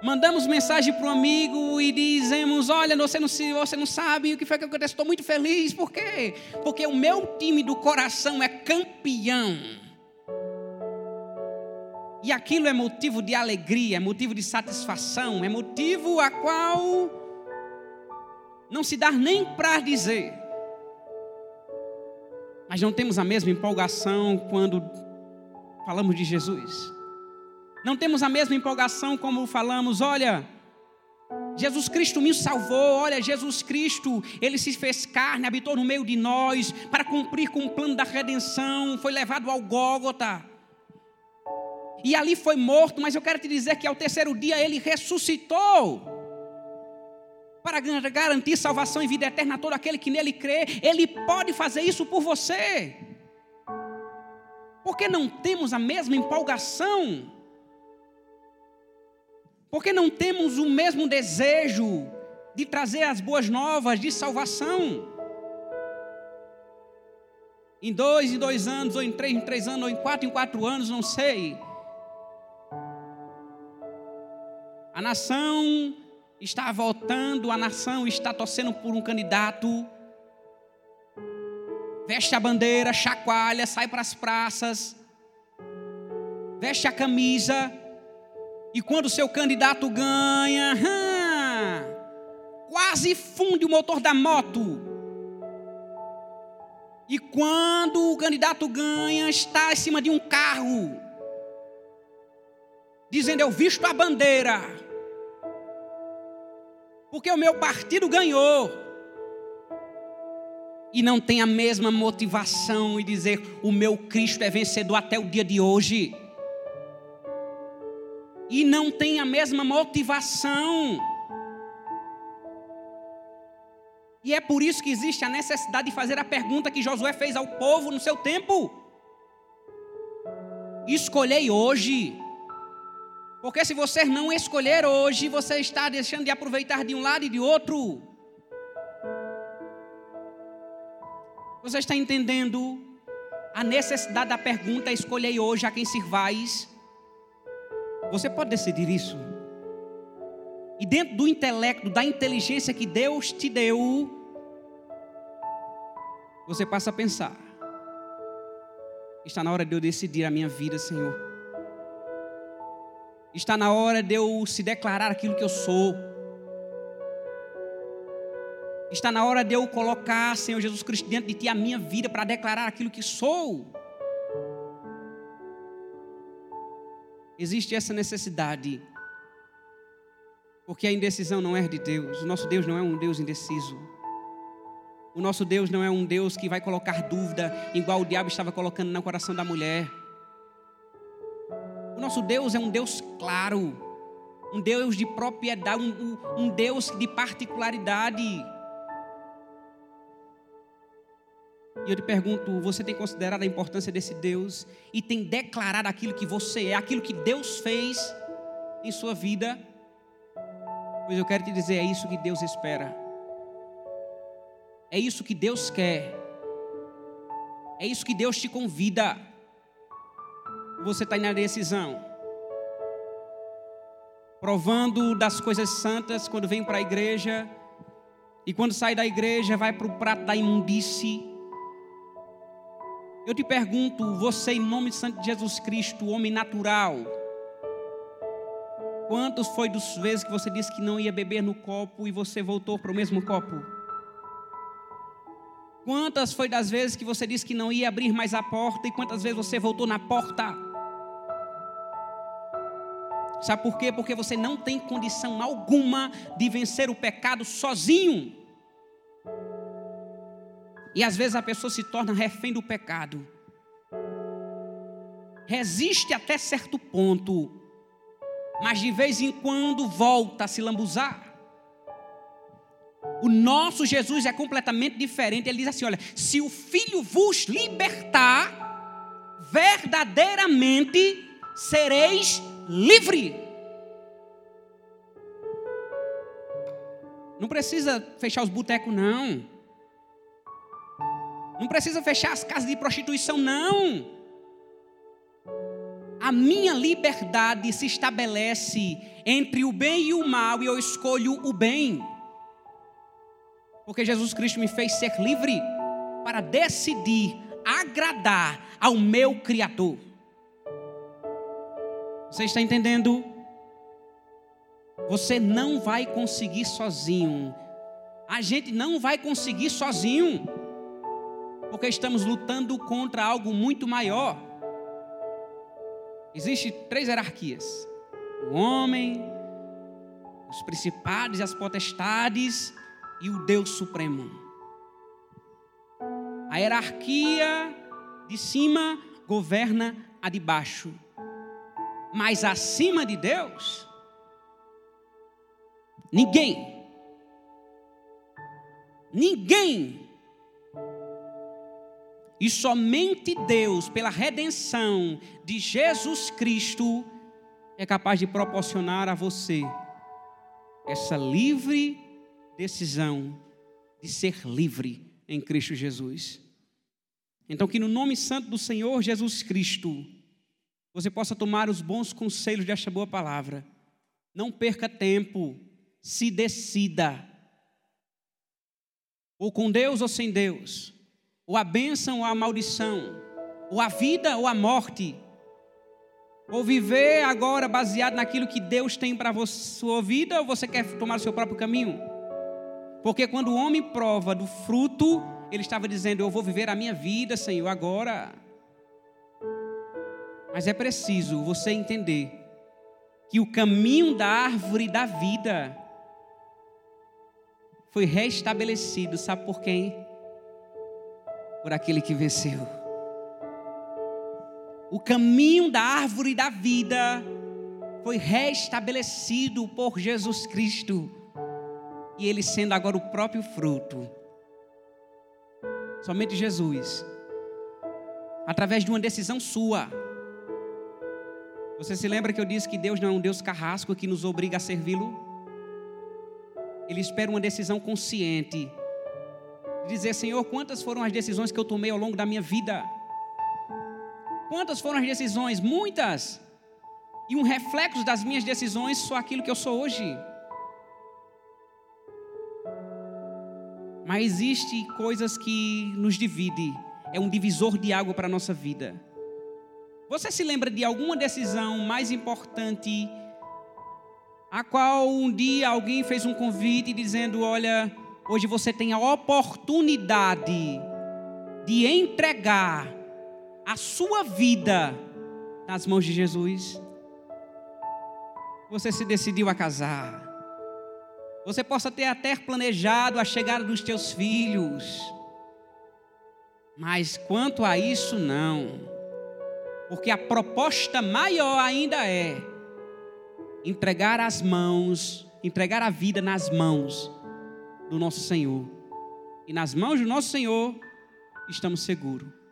Mandamos 0.03 0.45
mensagem 0.45 0.93
para 0.93 1.07
um 1.07 1.09
amigo 1.09 1.81
e 1.81 1.91
dizemos: 1.91 2.69
Olha, 2.69 2.95
você 2.95 3.19
não, 3.19 3.27
você 3.27 3.75
não 3.75 3.87
sabe 3.87 4.33
o 4.33 4.37
que 4.37 4.45
foi 4.45 4.59
que 4.59 4.65
aconteceu. 4.65 4.93
Estou 4.93 5.05
muito 5.05 5.23
feliz. 5.23 5.73
Por 5.73 5.91
quê? 5.91 6.35
Porque 6.63 6.85
o 6.85 6.95
meu 6.95 7.35
time 7.39 7.63
do 7.63 7.75
coração 7.77 8.43
é 8.43 8.47
campeão. 8.47 9.84
E 12.25 12.31
aquilo 12.31 12.67
é 12.67 12.73
motivo 12.73 13.21
de 13.21 13.35
alegria, 13.35 13.97
é 13.97 13.99
motivo 13.99 14.33
de 14.33 14.41
satisfação, 14.41 15.45
é 15.45 15.47
motivo 15.47 16.19
a 16.19 16.31
qual 16.31 17.07
não 18.67 18.83
se 18.83 18.97
dá 18.97 19.11
nem 19.11 19.45
para 19.45 19.79
dizer. 19.79 20.33
Mas 22.67 22.81
não 22.81 22.91
temos 22.91 23.19
a 23.19 23.23
mesma 23.23 23.51
empolgação 23.51 24.39
quando 24.49 24.81
falamos 25.85 26.15
de 26.15 26.23
Jesus. 26.23 26.91
Não 27.85 27.95
temos 27.95 28.23
a 28.23 28.27
mesma 28.27 28.55
empolgação 28.55 29.15
como 29.15 29.45
falamos, 29.45 30.01
olha, 30.01 30.43
Jesus 31.55 31.87
Cristo 31.87 32.19
me 32.19 32.33
salvou, 32.33 32.95
olha, 32.95 33.21
Jesus 33.21 33.61
Cristo, 33.61 34.23
ele 34.41 34.57
se 34.57 34.73
fez 34.73 35.05
carne, 35.05 35.45
habitou 35.45 35.75
no 35.75 35.85
meio 35.85 36.03
de 36.03 36.15
nós 36.15 36.71
para 36.89 37.03
cumprir 37.03 37.51
com 37.51 37.67
o 37.67 37.69
plano 37.69 37.93
da 37.93 38.03
redenção, 38.03 38.97
foi 38.97 39.11
levado 39.11 39.51
ao 39.51 39.61
Gólgota. 39.61 40.54
E 42.05 42.15
ali 42.15 42.35
foi 42.35 42.55
morto, 42.55 43.01
mas 43.01 43.15
eu 43.15 43.21
quero 43.21 43.39
te 43.39 43.47
dizer 43.47 43.75
que 43.77 43.87
ao 43.87 43.95
terceiro 43.95 44.33
dia 44.33 44.57
ele 44.63 44.77
ressuscitou. 44.79 46.01
Para 47.63 47.79
garantir 47.79 48.55
salvação 48.55 49.01
e 49.01 49.07
vida 49.07 49.25
eterna 49.25 49.55
a 49.55 49.57
todo 49.57 49.73
aquele 49.73 49.97
que 49.97 50.11
nele 50.11 50.31
crê, 50.31 50.65
ele 50.83 51.07
pode 51.07 51.51
fazer 51.51 51.81
isso 51.81 52.05
por 52.05 52.21
você. 52.21 52.95
Porque 54.83 55.07
não 55.07 55.27
temos 55.27 55.73
a 55.73 55.79
mesma 55.79 56.15
empolgação 56.15 57.35
porque 59.75 59.91
não 59.91 60.09
temos 60.09 60.57
o 60.57 60.69
mesmo 60.69 61.05
desejo 61.05 62.09
de 62.55 62.65
trazer 62.65 63.03
as 63.03 63.19
boas 63.19 63.49
novas 63.49 63.99
de 63.99 64.09
salvação. 64.09 65.13
em 67.81 67.91
dois 67.91 68.31
em 68.31 68.39
dois 68.39 68.69
anos, 68.69 68.95
ou 68.95 69.03
em 69.03 69.11
três 69.11 69.33
em 69.33 69.41
três 69.41 69.67
anos, 69.67 69.83
ou 69.83 69.89
em 69.89 69.97
quatro 69.97 70.25
em 70.25 70.31
quatro 70.31 70.65
anos, 70.65 70.89
não 70.89 71.01
sei. 71.01 71.57
A 74.95 75.01
nação 75.01 75.93
está 76.39 76.71
votando, 76.71 77.51
a 77.51 77.57
nação 77.57 78.07
está 78.07 78.33
torcendo 78.33 78.71
por 78.71 78.95
um 78.95 79.01
candidato, 79.01 79.85
veste 82.07 82.33
a 82.33 82.39
bandeira, 82.39 82.93
chacoalha, 82.93 83.67
sai 83.67 83.89
para 83.89 83.99
as 83.99 84.13
praças, 84.13 84.95
veste 86.61 86.87
a 86.87 86.93
camisa, 86.93 87.69
e 88.73 88.81
quando 88.81 89.09
seu 89.09 89.27
candidato 89.27 89.89
ganha, 89.89 90.73
hum, 90.75 92.69
quase 92.69 93.15
funde 93.15 93.65
o 93.65 93.69
motor 93.69 93.99
da 93.99 94.13
moto. 94.13 94.79
E 97.09 97.19
quando 97.19 98.13
o 98.13 98.17
candidato 98.17 98.65
ganha, 98.69 99.29
está 99.29 99.73
em 99.73 99.75
cima 99.75 100.01
de 100.01 100.09
um 100.09 100.17
carro, 100.17 100.97
dizendo: 103.11 103.41
Eu 103.41 103.51
visto 103.51 103.85
a 103.85 103.91
bandeira 103.91 104.84
porque 107.15 107.31
o 107.31 107.37
meu 107.37 107.55
partido 107.55 108.09
ganhou. 108.09 108.69
E 110.91 111.01
não 111.01 111.17
tem 111.17 111.39
a 111.39 111.45
mesma 111.45 111.89
motivação 111.89 112.99
e 112.99 113.05
dizer: 113.05 113.41
o 113.63 113.71
meu 113.71 113.97
Cristo 113.97 114.43
é 114.43 114.49
vencedor 114.49 114.97
até 114.97 115.17
o 115.17 115.23
dia 115.23 115.45
de 115.45 115.61
hoje. 115.61 116.13
E 118.49 118.65
não 118.65 118.91
tem 118.91 119.21
a 119.21 119.25
mesma 119.25 119.63
motivação. 119.63 120.99
E 124.21 124.33
é 124.33 124.41
por 124.41 124.61
isso 124.61 124.83
que 124.83 124.91
existe 124.91 125.23
a 125.23 125.29
necessidade 125.29 125.89
de 125.89 125.95
fazer 125.95 126.19
a 126.19 126.23
pergunta 126.25 126.69
que 126.69 126.83
Josué 126.83 127.13
fez 127.13 127.37
ao 127.37 127.47
povo 127.47 127.91
no 127.91 127.99
seu 128.01 128.17
tempo: 128.17 128.69
Escolhei 130.85 131.49
hoje 131.49 132.24
porque 133.45 133.63
se 133.63 133.75
você 133.75 134.03
não 134.03 134.33
escolher 134.33 134.83
hoje, 134.87 135.29
você 135.29 135.59
está 135.59 135.87
deixando 135.87 136.23
de 136.23 136.31
aproveitar 136.31 136.83
de 136.83 136.95
um 136.95 137.01
lado 137.03 137.25
e 137.25 137.29
de 137.29 137.39
outro. 137.39 138.01
Você 141.61 141.77
está 141.77 141.95
entendendo 141.95 142.59
a 143.53 143.63
necessidade 143.63 144.31
da 144.31 144.37
pergunta: 144.39 144.91
escolhei 144.91 145.39
hoje 145.39 145.63
a 145.67 145.69
quem 145.69 145.85
sirvais? 145.85 146.67
Você 148.11 148.31
pode 148.31 148.49
decidir 148.49 148.89
isso. 148.89 149.15
E 150.79 150.85
dentro 150.87 151.15
do 151.15 151.27
intelecto, 151.27 151.87
da 151.87 152.03
inteligência 152.03 152.73
que 152.73 152.87
Deus 152.87 153.31
te 153.31 153.47
deu, 153.47 154.09
você 156.47 156.65
passa 156.65 156.89
a 156.89 156.93
pensar: 156.93 157.37
está 159.23 159.43
na 159.43 159.53
hora 159.53 159.63
de 159.63 159.75
eu 159.75 159.79
decidir 159.79 160.25
a 160.25 160.31
minha 160.31 160.49
vida, 160.49 160.79
Senhor. 160.79 161.34
Está 163.35 163.57
na 163.57 163.73
hora 163.73 164.01
de 164.01 164.15
eu 164.15 164.45
se 164.45 164.63
declarar 164.63 165.11
aquilo 165.11 165.35
que 165.35 165.43
eu 165.43 165.49
sou. 165.49 165.93
Está 168.89 169.11
na 169.11 169.25
hora 169.25 169.43
de 169.43 169.53
eu 169.53 169.67
colocar, 169.67 170.37
Senhor 170.37 170.61
Jesus 170.61 170.81
Cristo, 170.81 171.09
diante 171.09 171.27
de 171.27 171.33
Ti 171.33 171.49
a 171.49 171.53
minha 171.53 171.77
vida 171.77 172.07
para 172.07 172.23
declarar 172.23 172.65
aquilo 172.65 172.89
que 172.89 173.03
sou. 173.03 173.67
Existe 177.37 177.75
essa 177.75 177.93
necessidade. 177.93 178.81
Porque 180.65 180.87
a 180.87 180.91
indecisão 180.93 181.41
não 181.41 181.57
é 181.57 181.67
de 181.67 181.77
Deus. 181.77 182.21
O 182.21 182.25
nosso 182.25 182.47
Deus 182.47 182.65
não 182.65 182.77
é 182.77 182.81
um 182.81 182.97
Deus 182.97 183.19
indeciso. 183.19 183.77
O 185.13 185.19
nosso 185.19 185.43
Deus 185.43 185.69
não 185.69 185.83
é 185.83 185.89
um 185.89 186.05
Deus 186.05 186.37
que 186.37 186.47
vai 186.47 186.61
colocar 186.61 187.01
dúvida, 187.03 187.53
igual 187.73 187.99
o 187.99 188.05
diabo 188.05 188.29
estava 188.29 188.51
colocando 188.51 188.91
no 188.91 189.03
coração 189.03 189.35
da 189.35 189.43
mulher. 189.43 189.89
Nosso 192.05 192.21
Deus 192.21 192.53
é 192.53 192.59
um 192.59 192.69
Deus 192.69 193.03
claro, 193.17 193.75
um 194.53 194.61
Deus 194.61 194.95
de 194.95 195.07
propriedade, 195.07 195.81
um, 195.81 196.15
um 196.37 196.49
Deus 196.49 196.95
de 196.99 197.07
particularidade. 197.07 198.21
E 201.83 201.89
eu 201.89 201.95
te 201.95 202.03
pergunto: 202.03 202.61
você 202.61 202.83
tem 202.83 202.93
considerado 202.93 203.41
a 203.41 203.45
importância 203.47 203.91
desse 203.91 204.13
Deus 204.13 204.67
e 204.93 205.01
tem 205.01 205.23
declarado 205.23 205.87
aquilo 205.87 206.13
que 206.13 206.27
você 206.27 206.67
é, 206.67 206.75
aquilo 206.75 207.01
que 207.01 207.11
Deus 207.11 207.57
fez 207.61 207.97
em 208.83 208.91
sua 208.91 209.15
vida? 209.15 209.57
Pois 211.07 211.17
eu 211.17 211.25
quero 211.25 211.43
te 211.43 211.51
dizer: 211.51 211.77
é 211.77 211.83
isso 211.83 212.07
que 212.07 212.19
Deus 212.19 212.43
espera, 212.43 212.95
é 214.91 214.99
isso 214.99 215.23
que 215.23 215.33
Deus 215.33 215.71
quer, 215.71 216.15
é 217.79 217.87
isso 217.87 218.05
que 218.05 218.13
Deus 218.13 218.37
te 218.37 218.47
convida 218.47 219.17
você 220.85 221.03
está 221.03 221.17
na 221.17 221.33
decisão. 221.33 221.99
Provando 224.39 225.17
das 225.17 225.41
coisas 225.41 225.69
santas 225.69 226.27
quando 226.27 226.47
vem 226.47 226.63
para 226.63 226.77
a 226.77 226.81
igreja. 226.81 227.49
E 228.45 228.53
quando 228.53 228.73
sai 228.73 228.93
da 228.93 229.05
igreja, 229.05 229.57
vai 229.57 229.73
para 229.73 229.87
o 229.87 229.97
prato 229.97 230.23
da 230.23 230.35
imundície. 230.35 231.25
Eu 233.25 233.33
te 233.33 233.43
pergunto, 233.43 234.15
você, 234.19 234.53
em 234.53 234.59
nome 234.59 234.91
de 234.91 234.95
Santo 234.95 235.23
Jesus 235.23 235.59
Cristo, 235.59 236.05
homem 236.05 236.31
natural, 236.31 236.95
quantos 239.07 239.47
foi 239.47 239.67
das 239.67 239.97
vezes 239.97 240.23
que 240.23 240.31
você 240.31 240.51
disse 240.51 240.71
que 240.75 240.81
não 240.81 240.99
ia 240.99 241.11
beber 241.11 241.41
no 241.41 241.55
copo 241.55 242.07
e 242.07 242.11
você 242.11 242.43
voltou 242.43 242.77
para 242.77 242.91
o 242.91 242.95
mesmo 242.95 243.25
copo? 243.25 243.65
Quantas 245.83 246.33
foi 246.33 246.47
das 246.47 246.69
vezes 246.69 246.95
que 246.95 247.05
você 247.05 247.25
disse 247.25 247.45
que 247.45 247.53
não 247.53 247.71
ia 247.71 247.87
abrir 247.87 248.11
mais 248.11 248.33
a 248.33 248.43
porta 248.43 248.87
e 248.87 248.91
quantas 248.91 249.23
vezes 249.23 249.37
você 249.37 249.59
voltou 249.59 249.87
na 249.87 249.97
porta? 249.97 250.64
Sabe 253.45 253.61
por 253.61 253.77
quê? 253.77 253.91
Porque 253.91 254.15
você 254.15 254.35
não 254.35 254.57
tem 254.57 254.79
condição 254.79 255.39
alguma 255.39 256.11
de 256.35 256.49
vencer 256.49 256.89
o 256.89 256.95
pecado 256.95 257.45
sozinho. 257.45 258.35
E 260.95 261.03
às 261.03 261.15
vezes 261.15 261.35
a 261.35 261.43
pessoa 261.43 261.69
se 261.69 261.83
torna 261.83 262.11
refém 262.11 262.51
do 262.51 262.63
pecado. 262.63 263.27
Resiste 265.45 266.11
até 266.11 266.39
certo 266.39 266.79
ponto, 266.79 267.51
mas 268.63 268.79
de 268.79 268.91
vez 268.91 269.21
em 269.21 269.31
quando 269.31 269.87
volta 269.87 270.45
a 270.45 270.47
se 270.47 270.59
lambuzar. 270.59 271.31
O 273.21 273.29
nosso 273.29 273.85
Jesus 273.85 274.25
é 274.25 274.33
completamente 274.33 274.97
diferente. 274.97 275.47
Ele 275.47 275.59
diz 275.59 275.67
assim: 275.67 275.85
olha, 275.85 275.99
se 276.15 276.41
o 276.41 276.49
Filho 276.49 277.03
vos 277.03 277.45
libertar, 277.45 279.37
verdadeiramente 279.51 281.29
sereis 281.55 282.41
livre. 282.67 283.35
Não 287.39 287.47
precisa 287.47 288.01
fechar 288.17 288.43
os 288.43 288.49
botecos, 288.49 288.93
não. 288.93 289.45
Não 291.59 291.67
precisa 291.67 292.01
fechar 292.01 292.31
as 292.31 292.43
casas 292.43 292.69
de 292.69 292.75
prostituição, 292.75 293.37
não. 293.37 294.13
A 296.19 296.31
minha 296.31 296.73
liberdade 296.73 297.71
se 297.71 297.85
estabelece 297.85 298.97
entre 299.25 299.63
o 299.63 299.71
bem 299.71 300.09
e 300.09 300.13
o 300.13 300.27
mal, 300.27 300.61
e 300.63 300.65
eu 300.65 300.77
escolho 300.77 301.33
o 301.45 301.53
bem. 301.53 302.03
Porque 303.85 304.03
Jesus 304.03 304.33
Cristo 304.33 304.59
me 304.59 304.67
fez 304.67 304.93
ser 304.93 305.13
livre 305.19 305.61
para 306.23 306.41
decidir 306.41 307.35
agradar 307.63 308.59
ao 308.79 308.95
meu 308.95 309.39
Criador. 309.41 309.97
Você 312.35 312.43
está 312.43 312.59
entendendo? 312.59 313.23
Você 315.09 315.39
não 315.39 315.79
vai 315.79 316.05
conseguir 316.05 316.65
sozinho. 316.65 317.55
A 318.27 318.41
gente 318.41 318.73
não 318.73 318.99
vai 318.99 319.17
conseguir 319.17 319.69
sozinho. 319.69 320.45
Porque 321.71 321.87
estamos 321.87 322.25
lutando 322.25 322.77
contra 322.77 323.23
algo 323.23 323.53
muito 323.53 323.87
maior. 323.87 324.37
Existem 326.33 326.73
três 326.89 327.07
hierarquias: 327.07 327.87
o 328.51 328.55
homem, 328.55 329.23
os 330.49 330.61
principados 330.63 331.39
e 331.39 331.43
as 331.43 331.53
potestades 331.53 332.73
e 333.21 333.29
o 333.29 333.45
Deus 333.45 333.69
Supremo. 333.69 334.29
A 336.51 336.57
hierarquia 336.57 337.73
de 338.27 338.37
cima 338.37 338.99
governa 339.25 339.95
a 340.21 340.27
de 340.27 340.41
baixo 340.41 340.93
mas 342.15 342.45
acima 342.45 343.05
de 343.05 343.17
Deus, 343.17 343.85
ninguém, 346.13 346.87
ninguém, 349.13 350.09
e 352.39 352.49
somente 352.49 353.35
Deus, 353.45 353.89
pela 353.89 354.09
redenção 354.09 355.19
de 355.43 355.59
Jesus 355.59 356.31
Cristo, 356.31 357.03
é 357.77 357.85
capaz 357.85 358.17
de 358.17 358.25
proporcionar 358.25 359.09
a 359.09 359.13
você 359.13 359.63
essa 360.87 361.17
livre 361.17 361.99
decisão 362.57 363.37
de 364.01 364.07
ser 364.07 364.37
livre 364.45 365.13
em 365.27 365.41
Cristo 365.41 365.75
Jesus. 365.75 366.39
Então, 367.49 367.67
que 367.67 367.77
no 367.77 367.89
nome 367.89 368.15
santo 368.15 368.49
do 368.49 368.57
Senhor 368.57 369.01
Jesus 369.01 369.43
Cristo, 369.43 370.14
você 370.95 371.11
possa 371.11 371.35
tomar 371.35 371.69
os 371.69 371.81
bons 371.81 372.13
conselhos 372.13 372.63
desta 372.63 372.89
boa 372.89 373.05
palavra. 373.05 373.65
Não 374.33 374.49
perca 374.49 374.87
tempo, 374.87 375.59
se 376.01 376.31
decida. 376.31 377.21
Ou 379.37 379.51
com 379.51 379.69
Deus 379.69 379.99
ou 379.99 380.07
sem 380.07 380.31
Deus, 380.31 380.93
ou 381.45 381.57
a 381.57 381.65
bênção 381.65 382.19
ou 382.19 382.25
a 382.25 382.33
maldição, 382.33 383.21
ou 383.69 383.81
a 383.81 383.89
vida 383.89 384.37
ou 384.37 384.47
a 384.47 384.55
morte, 384.55 385.13
ou 386.47 386.63
viver 386.63 387.23
agora 387.23 387.67
baseado 387.67 388.13
naquilo 388.13 388.47
que 388.47 388.61
Deus 388.61 388.95
tem 388.95 389.17
para 389.17 389.31
a 389.31 389.45
sua 389.45 390.01
vida, 390.01 390.39
ou 390.39 390.47
você 390.47 390.65
quer 390.65 390.97
tomar 390.97 391.17
o 391.17 391.19
seu 391.19 391.33
próprio 391.33 391.57
caminho? 391.57 391.99
Porque 393.03 393.27
quando 393.27 393.49
o 393.49 393.55
homem 393.55 393.83
prova 393.83 394.33
do 394.33 394.47
fruto, 394.47 395.21
ele 395.51 395.61
estava 395.61 395.89
dizendo: 395.89 396.23
Eu 396.23 396.29
vou 396.29 396.41
viver 396.41 396.69
a 396.69 396.75
minha 396.75 396.93
vida, 396.93 397.35
Senhor, 397.35 397.67
agora. 397.67 398.44
Mas 400.55 400.67
é 400.67 400.73
preciso 400.73 401.43
você 401.43 401.71
entender 401.71 402.31
que 403.29 403.41
o 403.41 403.51
caminho 403.51 404.15
da 404.15 404.25
árvore 404.25 404.87
da 404.87 405.05
vida 405.05 405.77
foi 407.91 408.05
restabelecido, 408.05 409.17
sabe 409.17 409.45
por 409.45 409.59
quem? 409.59 409.93
Por 411.61 411.73
aquele 411.73 411.99
que 411.99 412.13
venceu. 412.13 412.65
O 414.89 414.97
caminho 414.97 415.69
da 415.69 415.81
árvore 415.81 416.33
da 416.33 416.49
vida 416.49 417.21
foi 418.01 418.15
restabelecido 418.15 419.67
por 419.67 419.99
Jesus 419.99 420.47
Cristo 420.47 421.11
e 422.17 422.29
ele 422.29 422.41
sendo 422.41 422.71
agora 422.71 422.95
o 422.95 423.11
próprio 423.11 423.43
fruto. 423.43 424.09
Somente 426.01 426.33
Jesus, 426.33 427.05
através 428.47 428.85
de 428.85 428.89
uma 428.89 429.01
decisão 429.01 429.37
sua. 429.37 430.04
Você 431.77 431.95
se 431.95 432.07
lembra 432.07 432.31
que 432.31 432.39
eu 432.39 432.45
disse 432.45 432.69
que 432.69 432.77
Deus 432.77 432.99
não 432.99 433.09
é 433.09 433.11
um 433.11 433.19
Deus 433.19 433.41
carrasco 433.41 433.95
que 433.95 434.07
nos 434.07 434.23
obriga 434.23 434.57
a 434.57 434.59
servi-lo? 434.59 435.13
Ele 436.87 437.01
espera 437.01 437.29
uma 437.29 437.39
decisão 437.39 437.79
consciente. 437.79 438.71
Dizer, 439.87 440.13
Senhor, 440.13 440.43
quantas 440.45 440.81
foram 440.81 441.03
as 441.03 441.11
decisões 441.11 441.51
que 441.51 441.59
eu 441.59 441.65
tomei 441.65 441.91
ao 441.91 441.97
longo 441.97 442.15
da 442.15 442.25
minha 442.25 442.41
vida? 442.41 442.83
Quantas 444.47 444.79
foram 444.79 444.99
as 444.99 445.05
decisões? 445.05 445.59
Muitas. 445.59 446.39
E 447.29 447.35
um 447.35 447.41
reflexo 447.41 448.05
das 448.05 448.23
minhas 448.23 448.43
decisões 448.43 448.97
sou 448.99 449.17
aquilo 449.17 449.43
que 449.43 449.51
eu 449.51 449.55
sou 449.55 449.81
hoje. 449.81 450.03
Mas 454.05 454.23
existe 454.23 454.85
coisas 454.95 455.37
que 455.37 455.91
nos 455.97 456.15
divide, 456.15 456.71
é 457.11 457.19
um 457.19 457.27
divisor 457.27 457.77
de 457.77 457.91
água 457.91 458.13
para 458.13 458.27
a 458.27 458.29
nossa 458.29 458.53
vida. 458.53 458.95
Você 460.07 460.31
se 460.31 460.43
lembra 460.43 460.69
de 460.69 460.83
alguma 460.83 461.15
decisão 461.15 461.79
mais 461.79 462.11
importante 462.11 463.09
a 464.51 464.63
qual 464.63 465.09
um 465.09 465.31
dia 465.31 465.69
alguém 465.69 466.03
fez 466.03 466.25
um 466.25 466.33
convite 466.33 466.93
dizendo: 466.93 467.41
"Olha, 467.41 467.91
hoje 468.29 468.45
você 468.45 468.71
tem 468.71 468.93
a 468.93 468.99
oportunidade 468.99 470.79
de 471.65 471.87
entregar 471.87 472.87
a 473.65 473.75
sua 473.75 474.23
vida 474.23 474.93
nas 475.67 475.87
mãos 475.87 476.05
de 476.05 476.13
Jesus?" 476.13 476.79
Você 478.69 478.91
se 478.91 479.05
decidiu 479.05 479.49
a 479.49 479.55
casar. 479.55 480.23
Você 481.45 481.63
possa 481.63 481.91
ter 481.91 482.05
até 482.05 482.35
planejado 482.35 483.19
a 483.19 483.25
chegada 483.25 483.63
dos 483.63 483.81
teus 483.81 484.11
filhos. 484.11 485.01
Mas 486.77 487.17
quanto 487.17 487.63
a 487.63 487.77
isso, 487.77 488.17
não. 488.17 488.94
Porque 489.89 490.09
a 490.09 490.17
proposta 490.17 491.01
maior 491.01 491.59
ainda 491.59 492.05
é 492.05 492.41
entregar 493.63 494.19
as 494.19 494.41
mãos, 494.41 495.27
entregar 495.43 495.81
a 495.81 495.89
vida 495.89 496.21
nas 496.21 496.49
mãos 496.49 497.11
do 497.89 497.99
nosso 497.99 498.19
Senhor. 498.21 498.65
E 499.47 499.53
nas 499.53 499.73
mãos 499.75 499.99
do 499.99 500.07
nosso 500.07 500.29
Senhor 500.29 500.75
estamos 501.49 501.81
seguros. 501.81 502.44